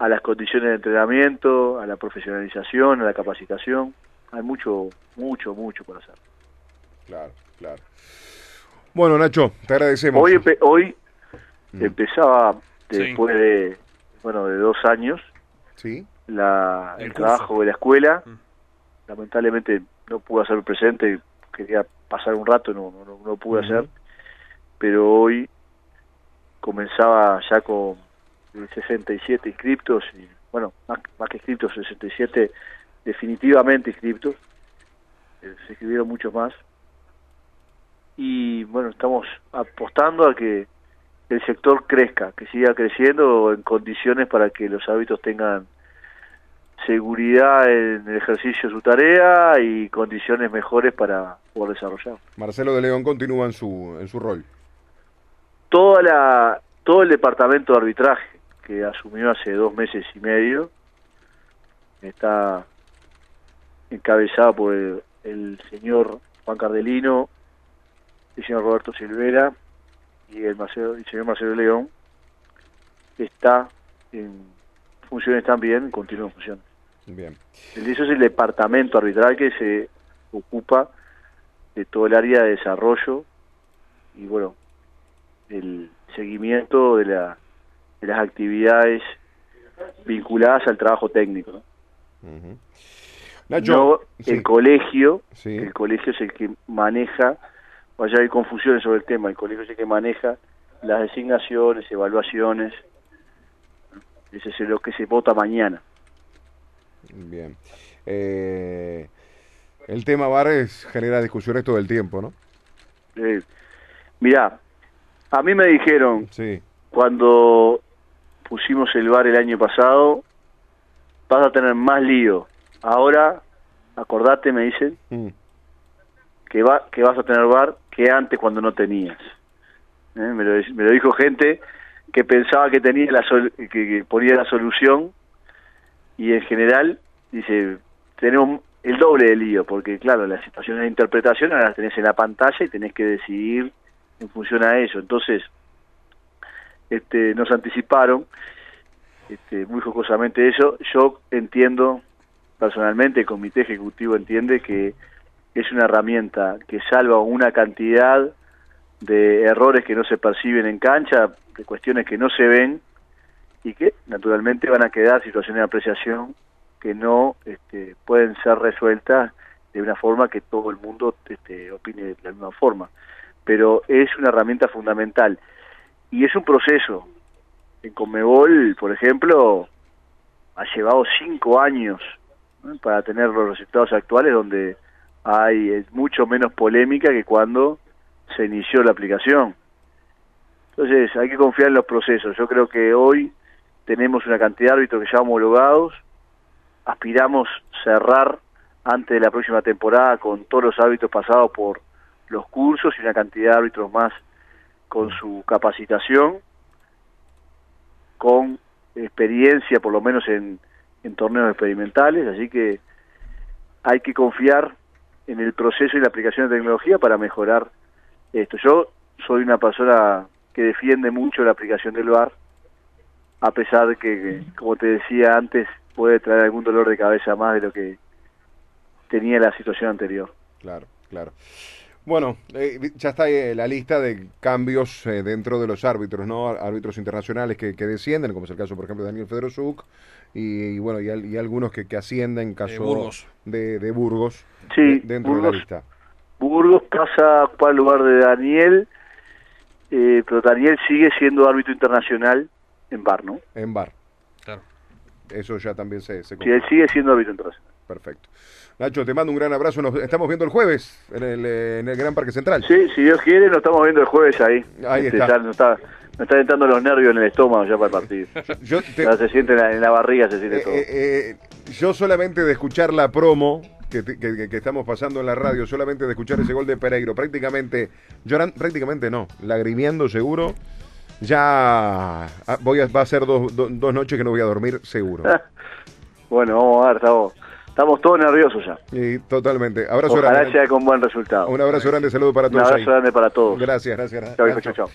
a 0.00 0.08
las 0.08 0.22
condiciones 0.22 0.70
de 0.70 0.74
entrenamiento, 0.76 1.78
a 1.78 1.86
la 1.86 1.96
profesionalización, 1.96 3.02
a 3.02 3.04
la 3.04 3.12
capacitación. 3.12 3.94
Hay 4.32 4.42
mucho, 4.42 4.88
mucho, 5.16 5.54
mucho 5.54 5.84
por 5.84 5.98
hacer. 5.98 6.14
Claro, 7.06 7.32
claro. 7.58 7.82
Bueno, 8.94 9.18
Nacho, 9.18 9.52
te 9.66 9.74
agradecemos. 9.74 10.22
Hoy, 10.22 10.40
hoy 10.62 10.96
mm. 11.72 11.84
empezaba, 11.84 12.56
después 12.88 13.34
de, 13.34 13.76
bueno, 14.22 14.46
de 14.46 14.56
dos 14.56 14.78
años, 14.84 15.20
¿Sí? 15.74 16.06
la, 16.28 16.96
el, 16.98 17.12
trabajo 17.12 17.60
de 17.60 17.66
la 17.66 17.72
escuela. 17.72 18.22
Mm. 18.24 18.38
Lamentablemente 19.06 19.82
no 20.08 20.20
pude 20.20 20.44
hacer 20.44 20.62
presente, 20.62 21.18
quería 21.54 21.84
pasar 22.08 22.34
un 22.34 22.46
rato, 22.46 22.72
no, 22.72 22.90
no, 23.04 23.20
no 23.22 23.36
pude 23.36 23.66
hacer. 23.66 23.86
Pero 24.78 25.12
hoy 25.12 25.46
comenzaba 26.60 27.38
ya 27.50 27.60
con 27.60 27.96
67 28.52 29.48
inscriptos, 29.48 30.04
y 30.14 30.28
bueno, 30.52 30.72
más, 30.88 31.00
que 31.28 31.36
inscriptos, 31.36 31.72
67 31.74 32.50
definitivamente 33.04 33.90
inscriptos, 33.90 34.34
eh, 35.42 35.54
se 35.66 35.72
escribieron 35.72 36.08
muchos 36.08 36.32
más. 36.32 36.52
Y 38.16 38.64
bueno, 38.64 38.90
estamos 38.90 39.26
apostando 39.52 40.28
a 40.28 40.34
que 40.34 40.66
el 41.30 41.46
sector 41.46 41.84
crezca, 41.86 42.32
que 42.32 42.46
siga 42.48 42.74
creciendo 42.74 43.52
en 43.52 43.62
condiciones 43.62 44.28
para 44.28 44.50
que 44.50 44.68
los 44.68 44.86
hábitos 44.88 45.20
tengan 45.22 45.66
seguridad 46.86 47.70
en 47.70 48.08
el 48.08 48.16
ejercicio 48.16 48.68
de 48.68 48.74
su 48.74 48.80
tarea 48.80 49.60
y 49.60 49.88
condiciones 49.90 50.50
mejores 50.50 50.92
para 50.92 51.36
poder 51.52 51.74
desarrollar. 51.74 52.16
Marcelo 52.36 52.74
de 52.74 52.82
León 52.82 53.04
continúa 53.04 53.46
en 53.46 53.52
su, 53.52 53.96
en 54.00 54.08
su 54.08 54.18
rol. 54.18 54.44
Toda 55.68 56.02
la, 56.02 56.60
todo 56.82 57.02
el 57.02 57.08
departamento 57.08 57.72
de 57.72 57.78
arbitraje, 57.78 58.39
que 58.70 58.84
asumió 58.84 59.32
hace 59.32 59.50
dos 59.50 59.74
meses 59.74 60.06
y 60.14 60.20
medio. 60.20 60.70
Está 62.02 62.64
encabezado 63.90 64.54
por 64.54 65.02
el, 65.24 65.60
señor 65.68 66.20
Juan 66.44 66.56
Cardelino, 66.56 67.28
el 68.36 68.46
señor 68.46 68.62
Roberto 68.62 68.92
Silvera 68.92 69.52
y 70.28 70.44
el, 70.44 70.56
señor 71.10 71.26
Marcelo 71.26 71.56
León. 71.56 71.88
Está 73.18 73.68
en 74.12 74.40
funciones 75.08 75.42
también, 75.42 75.86
en 75.86 75.90
funciones. 75.90 76.64
Bien. 77.06 77.36
Eso 77.74 78.04
es 78.04 78.10
el 78.10 78.20
departamento 78.20 78.98
arbitral 78.98 79.36
que 79.36 79.50
se 79.50 79.90
ocupa 80.30 80.90
de 81.74 81.84
todo 81.86 82.06
el 82.06 82.14
área 82.14 82.44
de 82.44 82.50
desarrollo 82.50 83.24
y 84.16 84.26
bueno, 84.26 84.54
el 85.48 85.90
seguimiento 86.14 86.96
de 86.98 87.06
la 87.06 87.36
de 88.00 88.06
las 88.06 88.18
actividades 88.20 89.02
vinculadas 90.04 90.66
al 90.66 90.78
trabajo 90.78 91.08
técnico. 91.08 91.52
¿no? 91.52 91.62
el 94.26 94.42
colegio, 94.42 95.22
el 95.44 95.72
colegio 95.72 96.12
es 96.12 96.20
el 96.20 96.32
que 96.32 96.50
maneja, 96.68 97.36
vaya 97.96 98.20
hay 98.20 98.28
confusiones 98.28 98.82
sobre 98.82 98.98
el 98.98 99.04
tema, 99.04 99.28
el 99.28 99.36
colegio 99.36 99.64
es 99.64 99.70
el 99.70 99.76
que 99.76 99.86
maneja 99.86 100.36
las 100.82 101.02
designaciones, 101.02 101.90
evaluaciones, 101.90 102.72
ese 104.32 104.48
es 104.48 104.60
lo 104.60 104.78
que 104.78 104.92
se 104.92 105.06
vota 105.06 105.34
mañana. 105.34 105.82
Bien. 107.12 107.56
Eh, 108.06 109.08
el 109.88 110.04
tema 110.04 110.28
Bares 110.28 110.86
genera 110.92 111.20
discusiones 111.20 111.64
todo 111.64 111.78
el 111.78 111.88
tiempo, 111.88 112.22
¿no? 112.22 112.32
Eh, 113.16 113.42
mirá, 114.20 114.58
a 115.30 115.42
mí 115.42 115.54
me 115.54 115.66
dijeron, 115.66 116.28
sí. 116.30 116.62
cuando 116.90 117.82
pusimos 118.50 118.94
el 118.96 119.08
bar 119.08 119.26
el 119.28 119.36
año 119.36 119.56
pasado, 119.56 120.24
vas 121.28 121.46
a 121.46 121.52
tener 121.52 121.74
más 121.74 122.02
lío. 122.02 122.48
Ahora, 122.82 123.40
acordate, 123.94 124.52
me 124.52 124.64
dicen, 124.64 124.98
mm. 125.08 125.28
que, 126.50 126.62
va, 126.62 126.88
que 126.90 127.02
vas 127.02 127.16
a 127.16 127.22
tener 127.22 127.46
bar 127.46 127.76
que 127.90 128.10
antes 128.10 128.38
cuando 128.38 128.60
no 128.60 128.72
tenías. 128.72 129.18
¿Eh? 130.16 130.20
Me, 130.20 130.44
lo, 130.44 130.90
dijo 130.90 131.12
gente 131.12 131.60
que 132.12 132.24
pensaba 132.24 132.68
que 132.70 132.80
tenía 132.80 133.12
la 133.12 133.24
que, 133.70 134.04
ponía 134.08 134.34
la 134.34 134.44
solución 134.44 135.12
y 136.18 136.32
en 136.32 136.42
general 136.42 136.98
dice 137.30 137.78
tenemos 138.18 138.62
el 138.82 138.98
doble 138.98 139.26
de 139.26 139.36
lío 139.36 139.64
porque 139.64 140.00
claro 140.00 140.26
las 140.26 140.44
situaciones 140.44 140.82
de 140.82 140.88
interpretación 140.88 141.52
ahora 141.52 141.68
las 141.68 141.76
tenés 141.76 141.96
en 141.96 142.02
la 142.02 142.14
pantalla 142.14 142.56
y 142.58 142.68
tenés 142.68 142.92
que 142.92 143.04
decidir 143.04 143.72
en 144.18 144.28
función 144.30 144.64
a 144.64 144.78
eso 144.80 144.98
entonces 144.98 145.44
este, 146.90 147.34
nos 147.34 147.50
anticiparon 147.50 148.26
este, 149.28 149.64
muy 149.66 149.80
jocosamente 149.80 150.48
eso. 150.48 150.76
Yo 150.92 151.20
entiendo, 151.30 152.02
personalmente, 152.58 153.20
el 153.20 153.26
comité 153.26 153.62
ejecutivo 153.62 154.16
entiende 154.16 154.60
que 154.60 154.94
es 155.54 155.72
una 155.72 155.84
herramienta 155.84 156.56
que 156.68 156.80
salva 156.90 157.20
una 157.20 157.52
cantidad 157.52 158.30
de 159.00 159.42
errores 159.44 159.84
que 159.84 159.94
no 159.94 160.04
se 160.04 160.18
perciben 160.18 160.66
en 160.66 160.78
cancha, 160.78 161.30
de 161.56 161.64
cuestiones 161.64 162.06
que 162.06 162.18
no 162.18 162.28
se 162.28 162.46
ven 162.46 162.80
y 163.64 163.74
que 163.74 163.94
naturalmente 164.06 164.68
van 164.68 164.84
a 164.84 164.90
quedar 164.90 165.22
situaciones 165.22 165.60
de 165.60 165.64
apreciación 165.64 166.34
que 166.80 166.94
no 166.94 167.36
este, 167.44 167.94
pueden 168.04 168.34
ser 168.42 168.58
resueltas 168.58 169.32
de 169.72 169.82
una 169.82 169.94
forma 169.94 170.28
que 170.28 170.40
todo 170.40 170.70
el 170.70 170.76
mundo 170.76 171.14
este, 171.28 171.70
opine 171.70 172.02
de 172.02 172.16
la 172.22 172.30
misma 172.32 172.50
forma. 172.50 172.88
Pero 173.44 173.82
es 173.88 174.08
una 174.16 174.28
herramienta 174.28 174.68
fundamental 174.68 175.38
y 176.10 176.24
es 176.24 176.34
un 176.34 176.44
proceso. 176.44 177.06
En 177.82 177.92
Conmebol, 177.92 178.76
por 178.78 178.92
ejemplo, 178.92 179.68
ha 180.56 180.64
llevado 180.74 181.04
cinco 181.18 181.60
años 181.60 182.00
para 182.82 183.02
tener 183.02 183.28
los 183.30 183.50
resultados 183.50 183.92
actuales 183.92 184.32
donde 184.32 184.76
hay 185.24 185.84
mucho 185.92 186.26
menos 186.26 186.52
polémica 186.52 187.10
que 187.10 187.24
cuando 187.24 187.78
se 188.36 188.44
inició 188.44 188.82
la 188.82 188.92
aplicación. 188.92 189.54
Entonces 190.70 191.14
hay 191.16 191.28
que 191.28 191.36
confiar 191.36 191.68
en 191.68 191.74
los 191.74 191.84
procesos. 191.84 192.36
Yo 192.36 192.46
creo 192.46 192.68
que 192.68 192.94
hoy 192.94 193.32
tenemos 193.84 194.26
una 194.26 194.38
cantidad 194.38 194.70
de 194.70 194.74
árbitros 194.74 195.02
que 195.02 195.10
ya 195.12 195.22
homologados, 195.22 195.94
aspiramos 196.84 197.48
cerrar 197.84 198.38
antes 198.84 199.14
de 199.14 199.20
la 199.20 199.30
próxima 199.30 199.62
temporada 199.62 200.18
con 200.18 200.44
todos 200.44 200.64
los 200.64 200.78
árbitros 200.78 201.10
pasados 201.10 201.50
por 201.50 201.80
los 202.28 202.46
cursos 202.48 202.94
y 202.96 203.02
una 203.02 203.12
cantidad 203.12 203.52
de 203.52 203.58
árbitros 203.58 203.92
más 203.92 204.12
con 204.90 205.10
su 205.12 205.44
capacitación, 205.46 206.38
con 208.18 208.58
experiencia 208.96 209.78
por 209.78 209.92
lo 209.92 210.00
menos 210.00 210.26
en, 210.28 210.58
en 211.04 211.14
torneos 211.14 211.48
experimentales, 211.48 212.26
así 212.26 212.48
que 212.48 212.80
hay 213.84 214.00
que 214.00 214.12
confiar 214.12 214.74
en 215.28 215.38
el 215.38 215.52
proceso 215.52 215.96
y 215.96 216.00
la 216.00 216.08
aplicación 216.08 216.48
de 216.48 216.56
tecnología 216.56 216.98
para 216.98 217.16
mejorar 217.16 217.70
esto. 218.32 218.56
Yo 218.62 218.90
soy 219.26 219.42
una 219.42 219.58
persona 219.58 220.26
que 220.52 220.62
defiende 220.62 221.12
mucho 221.12 221.44
la 221.44 221.52
aplicación 221.52 221.94
del 221.94 222.10
VAR, 222.10 222.32
a 223.40 223.52
pesar 223.52 223.86
de 223.86 223.96
que, 223.96 224.42
como 224.58 224.74
te 224.74 224.86
decía 224.86 225.36
antes, 225.36 225.68
puede 225.94 226.18
traer 226.18 226.40
algún 226.46 226.64
dolor 226.64 226.88
de 226.88 226.98
cabeza 226.98 227.36
más 227.36 227.54
de 227.54 227.60
lo 227.60 227.72
que 227.72 227.96
tenía 229.08 229.38
la 229.38 229.56
situación 229.56 229.90
anterior. 229.90 230.34
Claro, 230.58 230.86
claro. 231.08 231.30
Bueno, 232.10 232.38
eh, 232.54 232.90
ya 232.96 233.10
está 233.10 233.28
eh, 233.28 233.54
la 233.54 233.68
lista 233.68 234.00
de 234.00 234.26
cambios 234.40 235.06
eh, 235.06 235.22
dentro 235.22 235.60
de 235.60 235.68
los 235.68 235.84
árbitros, 235.84 236.26
¿no? 236.26 236.48
Árbitros 236.48 236.98
internacionales 236.98 237.56
que, 237.56 237.76
que, 237.76 237.86
descienden, 237.86 238.32
como 238.32 238.46
es 238.46 238.50
el 238.50 238.56
caso, 238.56 238.74
por 238.74 238.84
ejemplo, 238.84 239.04
de 239.04 239.12
Daniel 239.12 239.28
Fedorczuk, 239.28 239.84
y, 240.34 240.74
y 240.74 240.78
bueno, 240.80 240.98
y, 240.98 241.06
y, 241.06 241.36
algunos 241.36 241.70
que, 241.70 241.86
que 241.86 241.96
ascienden 241.96 242.48
en 242.48 242.54
caso 242.56 242.82
Burgos. 242.82 243.28
De, 243.44 243.78
de, 243.78 243.92
Burgos, 243.92 244.44
sí, 244.74 244.98
de, 244.98 245.00
dentro 245.04 245.34
Burgos, 245.34 245.44
de 245.44 245.52
la 245.52 245.56
lista. 245.56 245.82
Burgos 246.40 246.82
pasa 246.90 247.42
a 247.42 247.44
ocupar 247.44 247.70
el 247.70 247.76
lugar 247.76 248.02
de 248.02 248.18
Daniel, 248.18 248.88
eh, 249.92 250.24
pero 250.26 250.40
Daniel 250.40 250.76
sigue 250.88 251.10
siendo 251.16 251.48
árbitro 251.48 251.72
internacional 251.72 252.48
en 252.90 253.04
bar, 253.04 253.24
¿no? 253.24 253.38
En 253.54 253.72
bar. 253.72 253.92
Claro. 254.44 254.62
Eso 255.32 255.58
ya 255.58 255.74
también 255.74 256.02
se... 256.02 256.24
se 256.24 256.36
sí, 256.36 256.50
él 256.50 256.64
sigue 256.68 256.88
siendo 256.88 257.12
árbitro 257.12 257.30
internacional. 257.30 257.69
Perfecto. 257.90 258.28
Nacho, 258.78 259.04
te 259.04 259.12
mando 259.12 259.32
un 259.32 259.38
gran 259.38 259.52
abrazo. 259.52 259.82
Nos 259.82 259.96
estamos 259.96 260.28
viendo 260.28 260.44
el 260.44 260.50
jueves 260.50 260.96
en 261.12 261.24
el, 261.24 261.44
en 261.44 261.88
el 261.88 261.96
Gran 261.96 262.14
Parque 262.14 262.30
Central. 262.30 262.64
Sí, 262.68 262.86
si 262.94 263.02
Dios 263.02 263.20
quiere, 263.22 263.48
nos 263.48 263.56
estamos 263.56 263.82
viendo 263.82 264.00
el 264.00 264.06
jueves 264.06 264.40
ahí. 264.40 264.64
Ahí 264.86 265.06
este, 265.06 265.18
está. 265.18 265.26
Ya 265.26 265.38
nos 265.38 265.50
está. 265.50 265.76
Me 266.16 266.24
están 266.24 266.38
entrando 266.38 266.68
los 266.68 266.80
nervios 266.80 267.10
en 267.10 267.18
el 267.18 267.26
estómago 267.26 267.64
ya 267.64 267.76
para 267.76 267.86
el 267.86 267.90
partido. 267.90 268.28
Yo 268.62 268.80
te, 268.94 269.02
ya 269.02 269.16
se 269.16 269.28
siente 269.30 269.54
en 269.54 269.58
la, 269.58 269.72
en 269.72 269.80
la 269.80 269.90
barriga, 269.90 270.30
se 270.30 270.38
siente 270.38 270.58
eh, 270.58 270.62
todo. 270.62 270.74
Eh, 270.74 270.86
eh, 270.88 271.36
yo 271.72 271.94
solamente 271.94 272.42
de 272.42 272.52
escuchar 272.52 272.92
la 272.92 273.10
promo 273.10 273.62
que, 273.90 274.04
que, 274.04 274.48
que, 274.48 274.56
estamos 274.56 274.86
pasando 274.86 275.18
en 275.20 275.26
la 275.26 275.34
radio, 275.34 275.66
solamente 275.66 276.04
de 276.04 276.10
escuchar 276.10 276.38
ese 276.38 276.52
gol 276.52 276.66
de 276.66 276.76
Pereiro, 276.76 277.14
prácticamente, 277.14 277.88
llorando, 278.24 278.54
prácticamente 278.54 279.10
no, 279.10 279.26
lagrimiendo 279.42 280.08
seguro, 280.08 280.54
ya 281.20 282.26
voy 282.60 282.80
a, 282.80 282.86
va 282.86 283.00
a 283.00 283.06
ser 283.06 283.24
dos, 283.24 283.54
dos, 283.56 283.68
dos 283.72 283.94
noches 283.94 284.16
que 284.18 284.24
no 284.24 284.30
voy 284.30 284.40
a 284.40 284.44
dormir 284.44 284.80
seguro. 284.82 285.24
bueno, 286.30 286.56
vamos 286.56 286.84
a 286.84 286.88
ver, 286.88 286.96
estamos, 286.96 287.32
estamos 287.70 288.00
todos 288.00 288.18
nerviosos 288.18 288.62
ya. 288.66 288.78
Y 288.92 289.18
totalmente. 289.20 289.86
Abrazo 289.88 290.14
Ojalá 290.14 290.32
grande. 290.32 290.52
sea 290.52 290.68
con 290.68 290.84
buen 290.84 291.00
resultado. 291.00 291.48
Un 291.48 291.60
abrazo 291.60 291.88
grande, 291.88 292.10
saludo 292.10 292.32
para 292.32 292.50
todos. 292.50 292.62
Un 292.62 292.66
abrazo 292.66 292.76
ahí. 292.82 292.84
grande 292.84 293.12
para 293.12 293.30
todos. 293.30 293.58
Gracias, 293.58 293.96
gracias. 293.96 294.36
Chao, 294.36 294.60
chao, 294.60 294.72
chao. 294.72 294.90